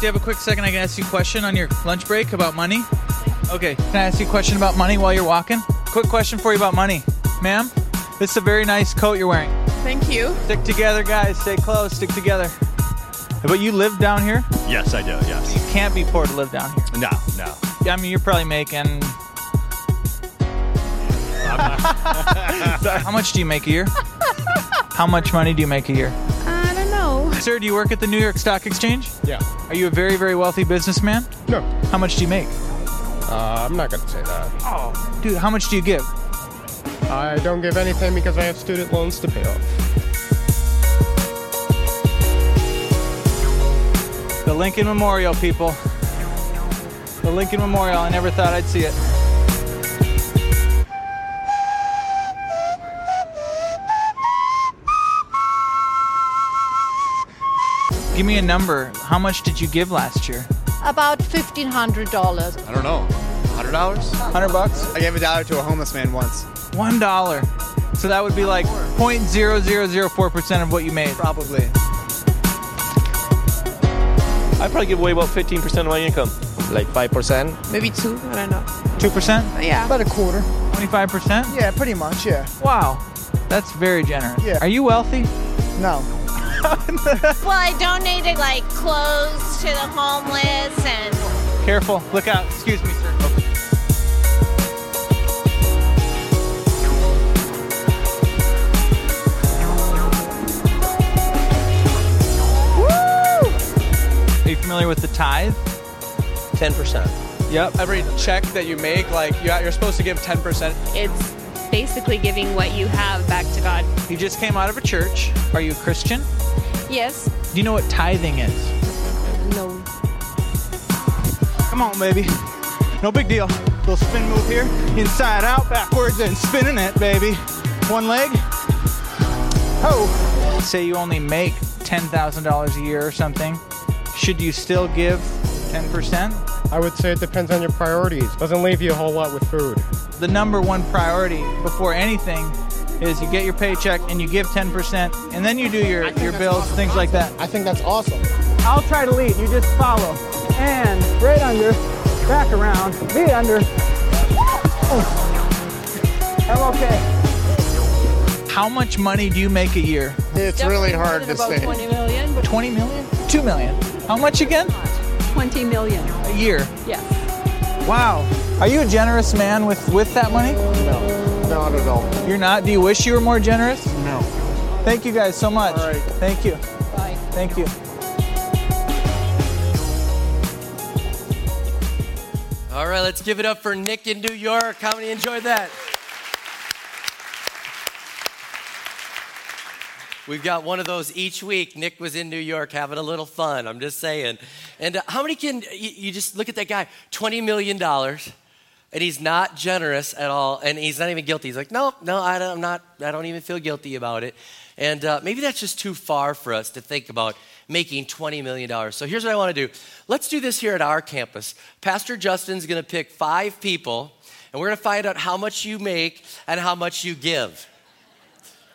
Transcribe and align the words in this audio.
Do 0.00 0.06
you 0.06 0.12
have 0.12 0.20
a 0.20 0.24
quick 0.24 0.38
second? 0.38 0.64
I 0.64 0.70
can 0.70 0.78
ask 0.78 0.96
you 0.96 1.04
a 1.04 1.08
question 1.08 1.44
on 1.44 1.54
your 1.54 1.68
lunch 1.84 2.06
break 2.06 2.32
about 2.32 2.54
money. 2.54 2.82
Okay, 3.52 3.74
can 3.74 3.96
I 3.96 4.04
ask 4.04 4.18
you 4.18 4.26
a 4.26 4.30
question 4.30 4.56
about 4.56 4.74
money 4.78 4.96
while 4.96 5.12
you're 5.12 5.24
walking? 5.24 5.60
Quick 5.86 6.06
question 6.06 6.38
for 6.38 6.52
you 6.52 6.56
about 6.56 6.72
money, 6.72 7.02
ma'am. 7.42 7.70
This 8.18 8.30
is 8.30 8.36
a 8.38 8.40
very 8.40 8.64
nice 8.64 8.94
coat 8.94 9.18
you're 9.18 9.28
wearing. 9.28 9.50
Thank 9.82 10.10
you. 10.10 10.34
Stick 10.44 10.62
together, 10.62 11.02
guys. 11.02 11.38
Stay 11.38 11.56
close. 11.56 11.92
Stick 11.92 12.08
together. 12.14 12.50
But 13.42 13.60
you 13.60 13.72
live 13.72 13.98
down 13.98 14.22
here. 14.22 14.42
Yes, 14.66 14.94
I 14.94 15.02
do. 15.02 15.18
Yes. 15.28 15.54
You 15.54 15.60
can't 15.70 15.94
be 15.94 16.04
poor 16.04 16.24
to 16.24 16.34
live 16.34 16.50
down 16.50 16.72
here. 16.72 16.84
No, 16.96 17.10
no. 17.36 17.54
I 17.90 17.96
mean, 17.96 18.10
you're 18.10 18.20
probably 18.20 18.44
making. 18.44 18.86
How 23.02 23.10
much 23.10 23.32
do 23.34 23.38
you 23.38 23.46
make 23.46 23.66
a 23.66 23.70
year? 23.70 23.86
How 24.92 25.06
much 25.06 25.34
money 25.34 25.52
do 25.52 25.60
you 25.60 25.66
make 25.66 25.90
a 25.90 25.92
year? 25.92 26.29
I 27.40 27.42
don't 27.42 27.52
know. 27.52 27.54
Sir, 27.54 27.58
do 27.58 27.66
you 27.66 27.74
work 27.74 27.90
at 27.90 28.00
the 28.00 28.06
New 28.06 28.18
York 28.18 28.36
Stock 28.36 28.66
Exchange? 28.66 29.08
Yeah. 29.24 29.40
Are 29.68 29.74
you 29.74 29.86
a 29.86 29.90
very, 29.90 30.16
very 30.16 30.34
wealthy 30.34 30.62
businessman? 30.62 31.24
No. 31.48 31.62
How 31.90 31.96
much 31.96 32.16
do 32.16 32.22
you 32.22 32.28
make? 32.28 32.46
Uh, 33.30 33.66
I'm 33.66 33.76
not 33.76 33.90
going 33.90 34.02
to 34.02 34.08
say 34.08 34.22
that. 34.22 34.50
Oh, 34.60 35.20
dude, 35.22 35.38
how 35.38 35.48
much 35.48 35.70
do 35.70 35.76
you 35.76 35.82
give? 35.82 36.02
I 37.10 37.40
don't 37.42 37.62
give 37.62 37.78
anything 37.78 38.14
because 38.14 38.36
I 38.36 38.42
have 38.42 38.56
student 38.56 38.92
loans 38.92 39.18
to 39.20 39.28
pay 39.28 39.40
off. 39.40 39.56
The 44.44 44.52
Lincoln 44.54 44.86
Memorial, 44.86 45.34
people. 45.34 45.74
The 47.22 47.30
Lincoln 47.30 47.60
Memorial. 47.60 48.00
I 48.00 48.10
never 48.10 48.30
thought 48.30 48.52
I'd 48.52 48.64
see 48.64 48.80
it. 48.80 49.09
Give 58.20 58.26
me 58.26 58.36
a 58.36 58.42
number. 58.42 58.92
How 58.96 59.18
much 59.18 59.40
did 59.44 59.58
you 59.58 59.66
give 59.66 59.90
last 59.90 60.28
year? 60.28 60.44
About 60.84 61.20
$1,500. 61.20 62.68
I 62.68 62.74
don't 62.74 62.82
know. 62.84 63.08
Hundred 63.54 63.72
dollars? 63.72 64.12
Hundred 64.12 64.52
bucks? 64.52 64.94
I 64.94 65.00
gave 65.00 65.16
a 65.16 65.20
dollar 65.20 65.42
to 65.44 65.58
a 65.58 65.62
homeless 65.62 65.94
man 65.94 66.12
once. 66.12 66.44
One 66.74 66.98
dollar. 66.98 67.40
So 67.94 68.08
that 68.08 68.22
would 68.22 68.36
be 68.36 68.44
like 68.44 68.66
0.0004% 68.66 70.62
of 70.62 70.70
what 70.70 70.84
you 70.84 70.92
made. 70.92 71.14
Probably. 71.16 71.64
I 74.60 74.68
probably 74.70 74.84
give 74.84 74.98
away 74.98 75.12
about 75.12 75.28
15% 75.28 75.80
of 75.80 75.86
my 75.86 76.00
income, 76.00 76.28
like 76.74 76.88
5%. 76.88 77.72
Maybe 77.72 77.88
two. 77.88 78.20
I 78.24 78.34
don't 78.34 78.50
know. 78.50 78.62
2%? 78.98 79.64
Yeah. 79.64 79.86
About 79.86 80.02
a 80.02 80.04
quarter. 80.04 80.40
25%? 80.72 81.58
Yeah, 81.58 81.70
pretty 81.70 81.94
much, 81.94 82.26
yeah. 82.26 82.46
Wow. 82.62 83.02
That's 83.48 83.72
very 83.76 84.04
generous. 84.04 84.44
Yeah. 84.44 84.58
Are 84.60 84.68
you 84.68 84.82
wealthy? 84.82 85.22
No. 85.80 86.04
Well, 87.44 87.58
I 87.58 87.74
donated 87.78 88.38
like 88.38 88.62
clothes 88.68 89.58
to 89.58 89.66
the 89.66 89.88
homeless 89.96 90.84
and 90.86 91.64
Careful. 91.64 92.02
Look 92.12 92.28
out. 92.28 92.44
Excuse 92.46 92.82
me, 92.82 92.90
sir. 92.90 93.16
Are 104.44 104.48
you 104.48 104.56
familiar 104.56 104.88
with 104.88 104.98
the 105.00 105.08
tithe? 105.08 105.54
10%. 106.56 107.52
Yep. 107.52 107.78
Every 107.78 108.04
check 108.18 108.42
that 108.54 108.66
you 108.66 108.76
make, 108.76 109.10
like 109.10 109.34
you- 109.44 109.52
you're 109.60 109.72
supposed 109.72 109.96
to 109.98 110.02
give 110.02 110.20
10%. 110.22 110.74
It's 110.94 111.32
basically 111.70 112.18
giving 112.18 112.54
what 112.54 112.72
you 112.72 112.86
have 112.86 113.26
back 113.28 113.44
to 113.54 113.60
God. 113.60 113.84
You 114.10 114.16
just 114.16 114.40
came 114.40 114.56
out 114.56 114.68
of 114.70 114.76
a 114.76 114.80
church. 114.80 115.30
Are 115.54 115.60
you 115.60 115.72
a 115.72 115.76
Christian? 115.76 116.22
Yes. 116.90 117.30
Do 117.52 117.58
you 117.58 117.62
know 117.62 117.72
what 117.72 117.88
tithing 117.88 118.40
is? 118.40 118.52
No. 119.54 119.80
Come 121.70 121.82
on, 121.82 121.96
baby. 122.00 122.26
No 123.00 123.12
big 123.12 123.28
deal. 123.28 123.46
Little 123.86 123.96
spin 123.96 124.28
move 124.28 124.46
here. 124.48 124.64
Inside 124.98 125.44
out, 125.44 125.70
backwards, 125.70 126.18
and 126.18 126.36
spinning 126.36 126.78
it, 126.78 126.98
baby. 126.98 127.34
One 127.86 128.08
leg. 128.08 128.28
Ho. 129.82 130.60
Say 130.60 130.84
you 130.84 130.96
only 130.96 131.20
make 131.20 131.54
$10,000 131.54 132.76
a 132.76 132.80
year 132.80 133.06
or 133.06 133.12
something. 133.12 133.56
Should 134.16 134.40
you 134.40 134.50
still 134.50 134.88
give 134.88 135.20
10%? 135.70 136.72
I 136.72 136.80
would 136.80 136.92
say 136.94 137.12
it 137.12 137.20
depends 137.20 137.52
on 137.52 137.62
your 137.62 137.70
priorities. 137.70 138.34
Doesn't 138.36 138.62
leave 138.64 138.82
you 138.82 138.90
a 138.90 138.94
whole 138.94 139.12
lot 139.12 139.32
with 139.32 139.48
food. 139.48 139.78
The 140.18 140.28
number 140.28 140.60
one 140.60 140.82
priority 140.90 141.42
before 141.62 141.94
anything 141.94 142.50
is 143.00 143.20
you 143.20 143.30
get 143.30 143.44
your 143.44 143.54
paycheck 143.54 144.00
and 144.10 144.20
you 144.20 144.28
give 144.28 144.46
10%, 144.46 145.32
and 145.32 145.44
then 145.44 145.58
you 145.58 145.68
do 145.68 145.78
your, 145.78 146.08
your 146.18 146.32
bills, 146.32 146.70
things 146.72 146.94
like 146.94 147.10
that. 147.12 147.32
I 147.40 147.46
think 147.46 147.64
that's 147.64 147.80
awesome. 147.82 148.20
I'll 148.60 148.82
try 148.82 149.04
to 149.04 149.10
lead. 149.10 149.36
You 149.36 149.46
just 149.46 149.68
follow. 149.78 150.14
And 150.54 151.02
right 151.22 151.40
under, 151.40 151.72
back 152.28 152.52
around, 152.52 152.92
be 153.14 153.30
under. 153.30 153.60
Oh. 154.92 155.26
I'm 156.48 156.74
okay. 156.74 157.20
How 158.52 158.68
much 158.68 158.98
money 158.98 159.30
do 159.30 159.38
you 159.38 159.48
make 159.48 159.76
a 159.76 159.80
year? 159.80 160.14
It's 160.34 160.64
really 160.64 160.92
hard 160.92 161.22
to 161.24 161.36
say. 161.36 161.64
20 161.64 161.86
million. 161.86 162.42
20 162.42 162.70
million? 162.70 163.06
2 163.28 163.42
million. 163.42 163.80
How 164.08 164.16
much 164.16 164.40
again? 164.40 164.66
20 165.32 165.64
million. 165.64 166.06
A 166.08 166.36
year. 166.36 166.66
Yes. 166.86 167.00
Wow. 167.88 168.28
Are 168.60 168.66
you 168.66 168.80
a 168.80 168.86
generous 168.86 169.32
man 169.32 169.64
with, 169.64 169.88
with 169.94 170.12
that 170.14 170.32
money? 170.32 170.52
No, 170.52 171.19
not 171.50 171.74
at 171.74 171.86
all. 171.88 172.28
You're 172.28 172.38
not? 172.38 172.64
Do 172.64 172.70
you 172.70 172.80
wish 172.80 173.04
you 173.04 173.12
were 173.12 173.20
more 173.20 173.40
generous? 173.40 173.84
No. 174.04 174.20
Thank 174.84 175.04
you 175.04 175.12
guys 175.12 175.36
so 175.36 175.50
much. 175.50 175.76
All 175.76 175.88
right. 175.88 176.02
Thank 176.20 176.44
you. 176.44 176.52
Bye. 176.96 177.16
Thank 177.32 177.56
you. 177.58 177.66
All 182.72 182.86
right, 182.86 183.00
let's 183.00 183.20
give 183.20 183.40
it 183.40 183.46
up 183.46 183.58
for 183.58 183.74
Nick 183.74 184.06
in 184.06 184.20
New 184.20 184.32
York. 184.32 184.76
How 184.76 184.96
many 184.96 185.10
enjoyed 185.10 185.42
that? 185.42 185.70
We've 190.28 190.42
got 190.42 190.62
one 190.62 190.78
of 190.78 190.86
those 190.86 191.16
each 191.16 191.42
week. 191.42 191.76
Nick 191.76 191.98
was 191.98 192.14
in 192.14 192.30
New 192.30 192.38
York 192.38 192.70
having 192.70 192.98
a 192.98 193.02
little 193.02 193.26
fun. 193.26 193.66
I'm 193.66 193.80
just 193.80 193.98
saying. 193.98 194.38
And 194.78 194.98
uh, 194.98 195.02
how 195.08 195.22
many 195.22 195.34
can 195.34 195.62
you, 195.72 195.90
you 195.90 196.12
just 196.12 196.36
look 196.36 196.48
at 196.48 196.54
that 196.54 196.68
guy? 196.68 196.86
$20 197.10 197.42
million. 197.42 197.76
And 198.92 199.02
he's 199.02 199.20
not 199.20 199.54
generous 199.54 200.14
at 200.18 200.30
all, 200.30 200.58
and 200.64 200.76
he's 200.76 200.98
not 200.98 201.10
even 201.10 201.24
guilty. 201.24 201.46
He's 201.48 201.56
like, 201.56 201.70
no, 201.70 201.94
no, 202.02 202.20
I 202.20 202.40
don't, 202.40 202.50
I'm 202.54 202.60
not. 202.60 202.82
I 203.00 203.12
don't 203.12 203.26
even 203.26 203.40
feel 203.40 203.60
guilty 203.60 203.94
about 203.94 204.24
it. 204.24 204.34
And 204.76 205.04
uh, 205.04 205.20
maybe 205.22 205.40
that's 205.42 205.60
just 205.60 205.78
too 205.78 205.94
far 205.94 206.34
for 206.34 206.52
us 206.52 206.70
to 206.70 206.80
think 206.80 207.08
about 207.08 207.36
making 207.68 208.06
$20 208.06 208.42
million. 208.42 208.90
So 208.92 209.06
here's 209.06 209.24
what 209.24 209.32
I 209.32 209.36
want 209.36 209.54
to 209.54 209.66
do. 209.66 209.72
Let's 210.08 210.28
do 210.28 210.40
this 210.40 210.58
here 210.58 210.74
at 210.74 210.82
our 210.82 211.00
campus. 211.00 211.54
Pastor 211.80 212.16
Justin's 212.16 212.66
going 212.66 212.82
to 212.82 212.88
pick 212.88 213.10
five 213.10 213.60
people, 213.60 214.12
and 214.52 214.60
we're 214.60 214.68
going 214.68 214.76
to 214.76 214.82
find 214.82 215.06
out 215.06 215.16
how 215.16 215.36
much 215.36 215.64
you 215.64 215.78
make 215.78 216.24
and 216.46 216.58
how 216.58 216.74
much 216.74 217.04
you 217.04 217.14
give. 217.14 217.68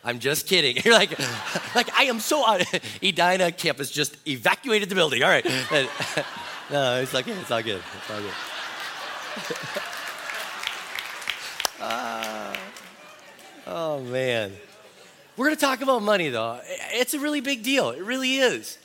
I'm 0.02 0.20
just 0.20 0.46
kidding. 0.46 0.76
You're 0.84 0.94
like, 0.94 1.18
like 1.74 1.92
I 1.92 2.04
am 2.04 2.20
so. 2.20 2.42
Edina 3.02 3.52
campus 3.52 3.90
just 3.90 4.16
evacuated 4.26 4.88
the 4.88 4.94
building. 4.94 5.22
All 5.22 5.28
right. 5.28 5.44
no, 6.70 7.00
it's 7.00 7.14
okay. 7.14 7.32
It's 7.32 7.50
all 7.50 7.62
good. 7.62 7.82
It's 7.98 8.10
all 8.10 8.20
good. 8.20 9.92
Ah. 11.80 12.56
oh 13.66 14.00
man. 14.00 14.52
We're 15.36 15.46
going 15.46 15.56
to 15.56 15.60
talk 15.60 15.82
about 15.82 16.02
money, 16.02 16.30
though. 16.30 16.60
It's 16.92 17.12
a 17.12 17.18
really 17.20 17.42
big 17.42 17.62
deal. 17.62 17.90
It 17.90 18.02
really 18.02 18.36
is. 18.36 18.78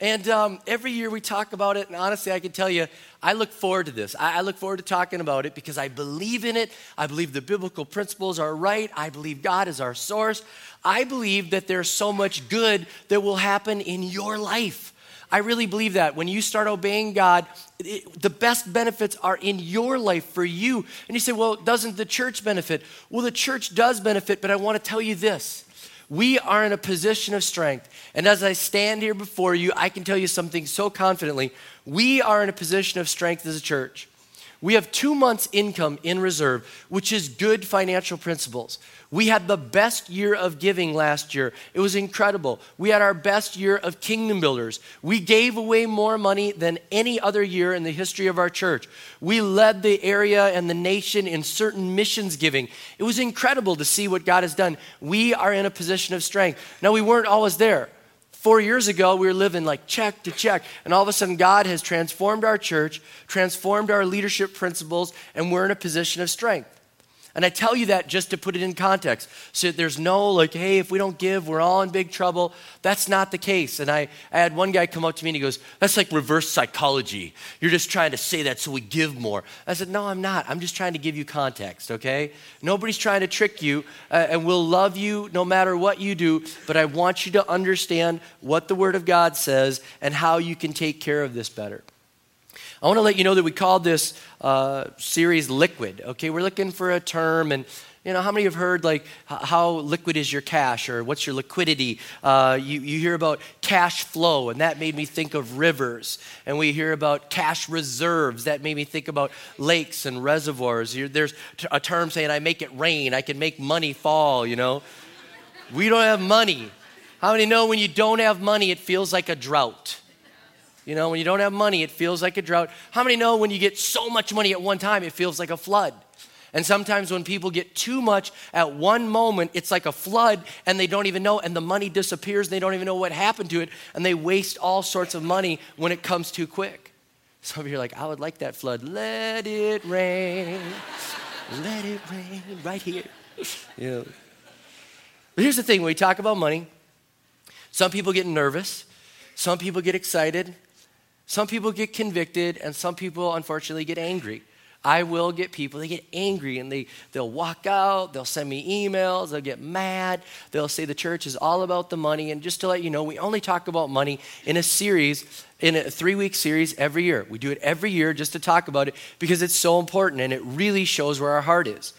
And 0.00 0.28
um, 0.28 0.58
every 0.66 0.90
year 0.90 1.08
we 1.08 1.22
talk 1.22 1.54
about 1.54 1.78
it, 1.78 1.86
and 1.86 1.96
honestly, 1.96 2.30
I 2.30 2.40
can 2.40 2.52
tell 2.52 2.68
you, 2.68 2.88
I 3.22 3.32
look 3.32 3.50
forward 3.50 3.86
to 3.86 3.92
this. 3.92 4.14
I, 4.18 4.38
I 4.38 4.40
look 4.42 4.56
forward 4.56 4.76
to 4.78 4.82
talking 4.82 5.20
about 5.20 5.46
it 5.46 5.54
because 5.54 5.78
I 5.78 5.88
believe 5.88 6.44
in 6.44 6.58
it. 6.58 6.70
I 6.98 7.06
believe 7.06 7.32
the 7.32 7.40
biblical 7.40 7.86
principles 7.86 8.38
are 8.38 8.54
right. 8.54 8.90
I 8.94 9.08
believe 9.08 9.40
God 9.40 9.66
is 9.66 9.80
our 9.80 9.94
source. 9.94 10.42
I 10.84 11.04
believe 11.04 11.50
that 11.50 11.66
there's 11.66 11.88
so 11.88 12.12
much 12.12 12.48
good 12.50 12.86
that 13.08 13.22
will 13.22 13.36
happen 13.36 13.80
in 13.80 14.02
your 14.02 14.36
life. 14.36 14.93
I 15.30 15.38
really 15.38 15.66
believe 15.66 15.94
that. 15.94 16.16
When 16.16 16.28
you 16.28 16.40
start 16.42 16.66
obeying 16.66 17.12
God, 17.12 17.46
it, 17.78 18.20
the 18.20 18.30
best 18.30 18.72
benefits 18.72 19.16
are 19.16 19.36
in 19.36 19.58
your 19.58 19.98
life 19.98 20.24
for 20.26 20.44
you. 20.44 20.84
And 21.08 21.14
you 21.14 21.20
say, 21.20 21.32
well, 21.32 21.56
doesn't 21.56 21.96
the 21.96 22.04
church 22.04 22.44
benefit? 22.44 22.82
Well, 23.10 23.22
the 23.22 23.30
church 23.30 23.74
does 23.74 24.00
benefit, 24.00 24.40
but 24.40 24.50
I 24.50 24.56
want 24.56 24.82
to 24.82 24.88
tell 24.88 25.00
you 25.00 25.14
this. 25.14 25.64
We 26.08 26.38
are 26.38 26.64
in 26.64 26.72
a 26.72 26.78
position 26.78 27.34
of 27.34 27.42
strength. 27.42 27.88
And 28.14 28.26
as 28.26 28.42
I 28.42 28.52
stand 28.52 29.02
here 29.02 29.14
before 29.14 29.54
you, 29.54 29.72
I 29.74 29.88
can 29.88 30.04
tell 30.04 30.18
you 30.18 30.26
something 30.26 30.66
so 30.66 30.90
confidently. 30.90 31.52
We 31.86 32.20
are 32.22 32.42
in 32.42 32.48
a 32.48 32.52
position 32.52 33.00
of 33.00 33.08
strength 33.08 33.46
as 33.46 33.56
a 33.56 33.60
church. 33.60 34.08
We 34.64 34.74
have 34.74 34.90
two 34.90 35.14
months' 35.14 35.46
income 35.52 35.98
in 36.02 36.20
reserve, 36.20 36.66
which 36.88 37.12
is 37.12 37.28
good 37.28 37.66
financial 37.66 38.16
principles. 38.16 38.78
We 39.10 39.26
had 39.26 39.46
the 39.46 39.58
best 39.58 40.08
year 40.08 40.34
of 40.34 40.58
giving 40.58 40.94
last 40.94 41.34
year. 41.34 41.52
It 41.74 41.80
was 41.80 41.94
incredible. 41.94 42.60
We 42.78 42.88
had 42.88 43.02
our 43.02 43.12
best 43.12 43.58
year 43.58 43.76
of 43.76 44.00
kingdom 44.00 44.40
builders. 44.40 44.80
We 45.02 45.20
gave 45.20 45.58
away 45.58 45.84
more 45.84 46.16
money 46.16 46.52
than 46.52 46.78
any 46.90 47.20
other 47.20 47.42
year 47.42 47.74
in 47.74 47.82
the 47.82 47.90
history 47.90 48.26
of 48.26 48.38
our 48.38 48.48
church. 48.48 48.88
We 49.20 49.42
led 49.42 49.82
the 49.82 50.02
area 50.02 50.46
and 50.46 50.70
the 50.70 50.72
nation 50.72 51.26
in 51.26 51.42
certain 51.42 51.94
missions 51.94 52.38
giving. 52.38 52.68
It 52.96 53.02
was 53.02 53.18
incredible 53.18 53.76
to 53.76 53.84
see 53.84 54.08
what 54.08 54.24
God 54.24 54.44
has 54.44 54.54
done. 54.54 54.78
We 54.98 55.34
are 55.34 55.52
in 55.52 55.66
a 55.66 55.70
position 55.70 56.14
of 56.14 56.24
strength. 56.24 56.58
Now, 56.80 56.92
we 56.92 57.02
weren't 57.02 57.26
always 57.26 57.58
there. 57.58 57.90
Four 58.44 58.60
years 58.60 58.88
ago, 58.88 59.16
we 59.16 59.26
were 59.26 59.32
living 59.32 59.64
like 59.64 59.86
check 59.86 60.22
to 60.24 60.30
check, 60.30 60.64
and 60.84 60.92
all 60.92 61.00
of 61.00 61.08
a 61.08 61.14
sudden, 61.14 61.36
God 61.36 61.64
has 61.64 61.80
transformed 61.80 62.44
our 62.44 62.58
church, 62.58 63.00
transformed 63.26 63.90
our 63.90 64.04
leadership 64.04 64.52
principles, 64.52 65.14
and 65.34 65.50
we're 65.50 65.64
in 65.64 65.70
a 65.70 65.74
position 65.74 66.20
of 66.20 66.28
strength. 66.28 66.68
And 67.34 67.44
I 67.44 67.48
tell 67.48 67.74
you 67.74 67.86
that 67.86 68.06
just 68.06 68.30
to 68.30 68.38
put 68.38 68.54
it 68.54 68.62
in 68.62 68.74
context. 68.74 69.28
So 69.52 69.72
there's 69.72 69.98
no 69.98 70.30
like, 70.30 70.54
hey, 70.54 70.78
if 70.78 70.90
we 70.90 70.98
don't 70.98 71.18
give, 71.18 71.48
we're 71.48 71.60
all 71.60 71.82
in 71.82 71.90
big 71.90 72.12
trouble. 72.12 72.52
That's 72.82 73.08
not 73.08 73.32
the 73.32 73.38
case. 73.38 73.80
And 73.80 73.90
I, 73.90 74.08
I 74.32 74.38
had 74.38 74.54
one 74.54 74.70
guy 74.70 74.86
come 74.86 75.04
up 75.04 75.16
to 75.16 75.24
me 75.24 75.30
and 75.30 75.36
he 75.36 75.42
goes, 75.42 75.58
that's 75.80 75.96
like 75.96 76.12
reverse 76.12 76.48
psychology. 76.48 77.34
You're 77.60 77.72
just 77.72 77.90
trying 77.90 78.12
to 78.12 78.16
say 78.16 78.42
that 78.42 78.60
so 78.60 78.70
we 78.70 78.80
give 78.80 79.18
more. 79.18 79.42
I 79.66 79.74
said, 79.74 79.88
no, 79.88 80.06
I'm 80.06 80.20
not. 80.20 80.46
I'm 80.48 80.60
just 80.60 80.76
trying 80.76 80.92
to 80.92 80.98
give 81.00 81.16
you 81.16 81.24
context, 81.24 81.90
okay? 81.90 82.30
Nobody's 82.62 82.98
trying 82.98 83.20
to 83.22 83.26
trick 83.26 83.62
you, 83.62 83.84
uh, 84.12 84.26
and 84.30 84.44
we'll 84.44 84.66
love 84.66 84.96
you 84.96 85.28
no 85.32 85.44
matter 85.44 85.76
what 85.76 86.00
you 86.00 86.14
do, 86.14 86.44
but 86.68 86.76
I 86.76 86.84
want 86.84 87.26
you 87.26 87.32
to 87.32 87.50
understand 87.50 88.20
what 88.40 88.68
the 88.68 88.76
Word 88.76 88.94
of 88.94 89.04
God 89.04 89.36
says 89.36 89.80
and 90.00 90.14
how 90.14 90.38
you 90.38 90.54
can 90.54 90.72
take 90.72 91.00
care 91.00 91.24
of 91.24 91.34
this 91.34 91.48
better. 91.48 91.82
I 92.82 92.86
want 92.86 92.98
to 92.98 93.02
let 93.02 93.16
you 93.16 93.24
know 93.24 93.34
that 93.34 93.42
we 93.42 93.52
called 93.52 93.84
this 93.84 94.20
uh, 94.40 94.86
series 94.96 95.48
liquid. 95.48 96.02
Okay, 96.04 96.30
we're 96.30 96.42
looking 96.42 96.70
for 96.70 96.90
a 96.90 97.00
term, 97.00 97.52
and 97.52 97.64
you 98.04 98.12
know, 98.12 98.20
how 98.20 98.32
many 98.32 98.44
have 98.44 98.54
heard 98.54 98.84
like 98.84 99.06
how 99.24 99.70
liquid 99.70 100.16
is 100.18 100.30
your 100.30 100.42
cash 100.42 100.90
or 100.90 101.02
what's 101.02 101.26
your 101.26 101.34
liquidity? 101.34 102.00
Uh, 102.22 102.58
you, 102.60 102.80
you 102.80 102.98
hear 102.98 103.14
about 103.14 103.40
cash 103.62 104.04
flow, 104.04 104.50
and 104.50 104.60
that 104.60 104.78
made 104.78 104.94
me 104.94 105.06
think 105.06 105.32
of 105.32 105.56
rivers. 105.56 106.18
And 106.44 106.58
we 106.58 106.72
hear 106.72 106.92
about 106.92 107.30
cash 107.30 107.68
reserves, 107.68 108.44
that 108.44 108.62
made 108.62 108.76
me 108.76 108.84
think 108.84 109.08
about 109.08 109.30
lakes 109.56 110.04
and 110.04 110.22
reservoirs. 110.22 110.94
There's 110.94 111.32
a 111.70 111.80
term 111.80 112.10
saying, 112.10 112.30
I 112.30 112.40
make 112.40 112.60
it 112.60 112.76
rain, 112.76 113.14
I 113.14 113.22
can 113.22 113.38
make 113.38 113.58
money 113.58 113.94
fall, 113.94 114.46
you 114.46 114.56
know. 114.56 114.82
We 115.72 115.88
don't 115.88 116.02
have 116.02 116.20
money. 116.20 116.70
How 117.20 117.32
many 117.32 117.46
know 117.46 117.68
when 117.68 117.78
you 117.78 117.88
don't 117.88 118.18
have 118.18 118.42
money, 118.42 118.70
it 118.70 118.78
feels 118.78 119.14
like 119.14 119.30
a 119.30 119.36
drought? 119.36 119.98
You 120.84 120.94
know, 120.94 121.10
when 121.10 121.18
you 121.18 121.24
don't 121.24 121.40
have 121.40 121.52
money, 121.52 121.82
it 121.82 121.90
feels 121.90 122.20
like 122.20 122.36
a 122.36 122.42
drought. 122.42 122.70
How 122.90 123.02
many 123.02 123.16
know 123.16 123.36
when 123.36 123.50
you 123.50 123.58
get 123.58 123.78
so 123.78 124.10
much 124.10 124.34
money 124.34 124.52
at 124.52 124.60
one 124.60 124.78
time, 124.78 125.02
it 125.02 125.12
feels 125.12 125.38
like 125.38 125.50
a 125.50 125.56
flood? 125.56 125.94
And 126.52 126.64
sometimes 126.64 127.10
when 127.10 127.24
people 127.24 127.50
get 127.50 127.74
too 127.74 128.00
much 128.00 128.30
at 128.52 128.74
one 128.74 129.08
moment, 129.08 129.50
it's 129.54 129.72
like 129.72 129.86
a 129.86 129.92
flood 129.92 130.44
and 130.66 130.78
they 130.78 130.86
don't 130.86 131.06
even 131.06 131.22
know, 131.22 131.40
and 131.40 131.54
the 131.54 131.60
money 131.60 131.88
disappears 131.88 132.46
and 132.46 132.52
they 132.52 132.60
don't 132.60 132.74
even 132.74 132.86
know 132.86 132.94
what 132.94 133.10
happened 133.10 133.50
to 133.50 133.60
it, 133.60 133.70
and 133.94 134.06
they 134.06 134.14
waste 134.14 134.56
all 134.58 134.82
sorts 134.82 135.14
of 135.14 135.22
money 135.24 135.58
when 135.76 135.90
it 135.90 136.02
comes 136.02 136.30
too 136.30 136.46
quick. 136.46 136.92
Some 137.42 137.62
of 137.62 137.68
you 137.68 137.74
are 137.74 137.78
like, 137.78 137.98
I 137.98 138.06
would 138.06 138.20
like 138.20 138.38
that 138.38 138.54
flood. 138.54 138.82
Let 138.84 139.46
it 139.46 139.84
rain. 139.84 140.60
Let 141.60 141.84
it 141.84 142.00
rain 142.10 142.42
right 142.62 142.80
here. 142.80 143.02
Know. 143.76 144.06
But 145.34 145.42
here's 145.42 145.56
the 145.56 145.64
thing 145.64 145.80
when 145.80 145.88
we 145.88 145.94
talk 145.94 146.20
about 146.20 146.36
money, 146.38 146.68
some 147.72 147.90
people 147.90 148.12
get 148.12 148.26
nervous, 148.26 148.84
some 149.34 149.58
people 149.58 149.82
get 149.82 149.96
excited, 149.96 150.54
some 151.26 151.46
people 151.46 151.72
get 151.72 151.92
convicted, 151.92 152.58
and 152.58 152.74
some 152.74 152.94
people, 152.94 153.34
unfortunately, 153.34 153.84
get 153.84 153.98
angry. 153.98 154.42
I 154.84 155.02
will 155.04 155.32
get 155.32 155.50
people, 155.50 155.80
they 155.80 155.88
get 155.88 156.04
angry 156.12 156.58
and 156.58 156.70
they, 156.70 156.86
they'll 157.12 157.30
walk 157.30 157.66
out, 157.66 158.12
they'll 158.12 158.26
send 158.26 158.50
me 158.50 158.86
emails, 158.86 159.30
they'll 159.30 159.40
get 159.40 159.58
mad, 159.58 160.22
they'll 160.50 160.68
say 160.68 160.84
the 160.84 160.94
church 160.94 161.26
is 161.26 161.36
all 161.36 161.62
about 161.62 161.88
the 161.88 161.96
money. 161.96 162.30
And 162.30 162.42
just 162.42 162.60
to 162.60 162.68
let 162.68 162.82
you 162.82 162.90
know, 162.90 163.02
we 163.02 163.18
only 163.18 163.40
talk 163.40 163.66
about 163.66 163.88
money 163.88 164.20
in 164.44 164.58
a 164.58 164.62
series, 164.62 165.24
in 165.60 165.74
a 165.74 165.90
three 165.90 166.14
week 166.14 166.34
series 166.34 166.74
every 166.74 167.04
year. 167.04 167.26
We 167.30 167.38
do 167.38 167.50
it 167.50 167.58
every 167.62 167.92
year 167.92 168.12
just 168.12 168.32
to 168.32 168.38
talk 168.38 168.68
about 168.68 168.88
it 168.88 168.94
because 169.18 169.40
it's 169.40 169.54
so 169.54 169.80
important 169.80 170.20
and 170.20 170.34
it 170.34 170.42
really 170.44 170.84
shows 170.84 171.18
where 171.18 171.30
our 171.30 171.42
heart 171.42 171.66
is. 171.66 171.94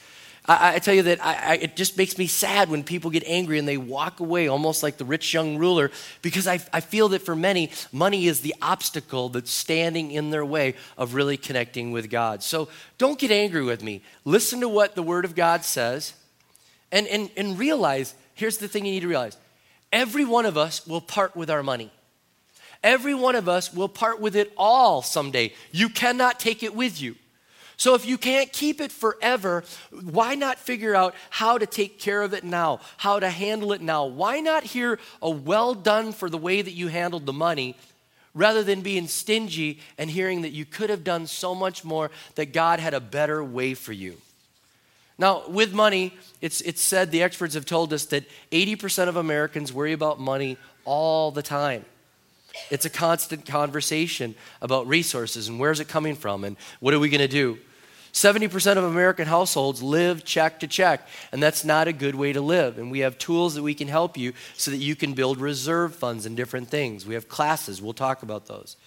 I, 0.48 0.76
I 0.76 0.80
tell 0.80 0.94
you 0.94 1.04
that 1.04 1.24
I, 1.24 1.34
I, 1.34 1.54
it 1.56 1.76
just 1.76 1.98
makes 1.98 2.18
me 2.18 2.28
sad 2.28 2.70
when 2.70 2.84
people 2.84 3.10
get 3.10 3.24
angry 3.26 3.60
and 3.60 3.68
they 3.68 3.78
walk 3.78 4.20
away 4.20 4.48
almost 4.48 4.84
like 4.84 4.98
the 4.98 5.06
rich 5.06 5.34
young 5.34 5.58
ruler 5.58 5.92
because 6.22 6.48
I, 6.48 6.60
I 6.72 6.82
feel 6.82 7.10
that 7.10 7.22
for 7.22 7.36
many, 7.36 7.72
money 7.92 8.28
is 8.28 8.42
the 8.42 8.56
obstacle 8.62 9.30
that's 9.30 9.52
standing 9.52 10.12
in 10.12 10.30
their 10.30 10.46
way 10.46 10.76
of 10.98 11.14
really 11.14 11.38
connecting 11.38 11.92
with 11.92 12.10
God. 12.10 12.44
So 12.44 12.70
don't 12.98 13.20
get 13.20 13.32
angry 13.32 13.64
with 13.64 13.84
me. 13.84 14.02
Listen 14.24 14.60
to 14.62 14.70
what 14.70 14.96
the 14.96 15.04
Word 15.04 15.26
of 15.26 15.36
God 15.36 15.64
says 15.64 16.14
and, 16.92 17.08
and, 17.08 17.30
and 17.36 17.58
realize 17.58 18.16
here's 18.34 18.58
the 18.58 18.68
thing 18.68 18.86
you 18.86 18.92
need 18.94 19.02
to 19.02 19.08
realize 19.08 19.38
every 19.92 20.26
one 20.26 20.46
of 20.46 20.58
us 20.58 20.86
will 20.86 21.02
part 21.02 21.36
with 21.36 21.50
our 21.50 21.64
money. 21.64 21.92
Every 22.84 23.16
one 23.16 23.36
of 23.36 23.50
us 23.50 23.74
will 23.74 23.90
part 23.90 24.22
with 24.22 24.36
it 24.36 24.54
all 24.58 25.02
someday. 25.02 25.54
You 25.72 25.90
cannot 25.90 26.40
take 26.40 26.62
it 26.62 26.76
with 26.76 27.02
you. 27.02 27.16
So 27.78 27.94
if 27.96 28.06
you 28.06 28.18
can't 28.18 28.52
keep 28.52 28.80
it 28.80 28.92
forever, 28.92 29.64
why 29.92 30.36
not 30.36 30.58
figure 30.58 30.96
out 30.96 31.16
how 31.30 31.58
to 31.58 31.66
take 31.66 32.00
care 32.00 32.22
of 32.22 32.34
it 32.34 32.44
now, 32.44 32.80
how 32.98 33.20
to 33.20 33.30
handle 33.30 33.74
it 33.74 33.82
now? 33.82 34.06
Why 34.06 34.40
not 34.40 34.64
hear 34.64 35.00
a 35.22 35.30
well 35.30 35.74
done 35.74 36.14
for 36.14 36.30
the 36.30 36.38
way 36.38 36.62
that 36.62 36.72
you 36.72 36.88
handled 36.88 37.26
the 37.26 37.34
money 37.34 37.76
rather 38.34 38.64
than 38.64 38.82
being 38.82 39.08
stingy 39.08 39.80
and 39.98 40.10
hearing 40.10 40.42
that 40.42 40.52
you 40.52 40.66
could 40.66 40.90
have 40.90 41.04
done 41.04 41.28
so 41.28 41.56
much 41.56 41.84
more, 41.84 42.12
that 42.36 42.54
God 42.54 42.80
had 42.80 42.94
a 42.94 43.00
better 43.00 43.44
way 43.44 43.74
for 43.74 43.94
you? 43.94 44.18
Now, 45.18 45.48
with 45.48 45.74
money, 45.74 46.14
it's, 46.42 46.62
it's 46.62 46.82
said, 46.82 47.12
the 47.12 47.24
experts 47.24 47.54
have 47.54 47.66
told 47.66 47.94
us 47.94 48.06
that 48.08 48.26
80% 48.52 49.08
of 49.08 49.16
Americans 49.16 49.72
worry 49.72 49.94
about 49.94 50.20
money 50.20 50.58
all 50.84 51.32
the 51.32 51.42
time. 51.42 51.86
It's 52.70 52.86
a 52.86 52.90
constant 52.90 53.46
conversation 53.46 54.36
about 54.62 54.88
resources 54.88 55.48
and 55.48 55.60
where's 55.60 55.80
it 55.80 55.88
coming 55.88 56.16
from 56.16 56.44
and 56.44 56.58
what 56.80 56.94
are 56.94 57.00
we 57.00 57.10
going 57.10 57.20
to 57.20 57.28
do. 57.28 57.58
70% 58.16 58.78
of 58.78 58.86
American 58.86 59.28
households 59.28 59.84
live 59.84 60.24
check 60.24 60.62
to 60.62 60.68
check, 60.68 61.06
and 61.34 61.44
that's 61.44 61.66
not 61.66 61.90
a 61.90 61.94
good 61.94 62.16
way 62.16 62.32
to 62.32 62.40
live. 62.40 62.78
And 62.78 62.90
we 62.90 63.00
have 63.00 63.18
tools 63.18 63.56
that 63.56 63.62
we 63.62 63.74
can 63.74 63.90
help 63.90 64.18
you 64.18 64.32
so 64.56 64.72
that 64.72 64.78
you 64.78 64.96
can 64.96 65.14
build 65.14 65.42
reserve 65.42 65.94
funds 65.94 66.26
and 66.26 66.38
different 66.38 66.70
things. 66.70 67.06
We 67.06 67.16
have 67.16 67.28
classes, 67.28 67.82
we'll 67.82 67.92
talk 67.92 68.24
about 68.24 68.46
those. 68.46 68.78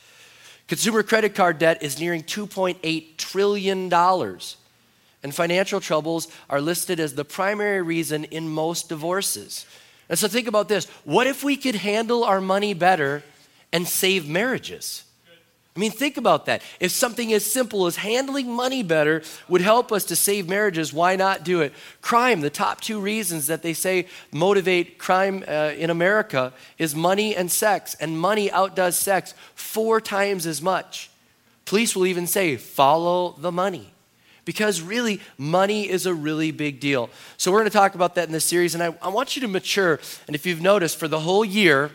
Consumer 0.66 1.02
credit 1.02 1.34
card 1.34 1.58
debt 1.58 1.82
is 1.82 2.00
nearing 2.00 2.22
$2.8 2.22 3.16
trillion, 3.18 3.92
and 3.92 5.34
financial 5.34 5.80
troubles 5.80 6.28
are 6.48 6.62
listed 6.62 6.98
as 6.98 7.14
the 7.14 7.25
primary 7.25 7.82
reason 7.82 8.25
in 8.25 8.48
most 8.48 8.88
divorces. 8.88 9.66
And 10.08 10.18
so 10.18 10.26
think 10.26 10.48
about 10.48 10.68
this 10.68 10.87
what 11.04 11.26
if 11.26 11.44
we 11.44 11.58
could 11.58 11.75
handle 11.75 12.25
our 12.25 12.40
money 12.40 12.72
better 12.72 13.22
and 13.72 13.87
save 13.87 14.28
marriages? 14.28 15.04
I 15.78 15.80
mean, 15.80 15.92
think 15.92 16.16
about 16.16 16.46
that. 16.46 16.62
If 16.80 16.90
something 16.90 17.32
as 17.32 17.46
simple 17.46 17.87
as 17.87 17.94
handling 17.94 18.50
money 18.50 18.82
better 18.82 19.22
would 19.48 19.60
help 19.60 19.92
us 19.92 20.04
to 20.06 20.16
save 20.16 20.48
marriages, 20.48 20.92
why 20.92 21.14
not 21.14 21.44
do 21.44 21.60
it? 21.60 21.72
Crime, 22.00 22.40
the 22.40 22.50
top 22.50 22.80
two 22.80 22.98
reasons 22.98 23.46
that 23.46 23.62
they 23.62 23.75
say 23.75 24.08
motivate 24.32 24.98
crime 24.98 25.44
uh, 25.46 25.70
in 25.78 25.88
America 25.88 26.52
is 26.78 26.96
money 26.96 27.37
and 27.37 27.48
sex, 27.48 27.94
and 28.00 28.18
money 28.18 28.50
outdoes 28.50 28.96
sex 28.96 29.34
four 29.54 30.00
times 30.00 30.46
as 30.46 30.60
much. 30.60 31.10
Police 31.64 31.94
will 31.94 32.06
even 32.06 32.26
say, 32.26 32.56
follow 32.56 33.37
the 33.38 33.52
money. 33.52 33.92
Because 34.44 34.80
really, 34.80 35.20
money 35.37 35.88
is 35.88 36.06
a 36.06 36.14
really 36.14 36.50
big 36.50 36.80
deal. 36.80 37.08
So, 37.37 37.52
we're 37.52 37.60
going 37.60 37.70
to 37.70 37.78
talk 37.78 37.94
about 37.94 38.16
that 38.16 38.26
in 38.26 38.32
this 38.32 38.46
series, 38.46 38.75
and 38.75 38.82
I, 38.82 38.96
I 39.00 39.10
want 39.10 39.37
you 39.37 39.42
to 39.42 39.48
mature. 39.48 40.00
And 40.26 40.34
if 40.34 40.44
you've 40.44 40.60
noticed, 40.60 40.96
for 40.96 41.06
the 41.06 41.20
whole 41.20 41.44
year, 41.44 41.92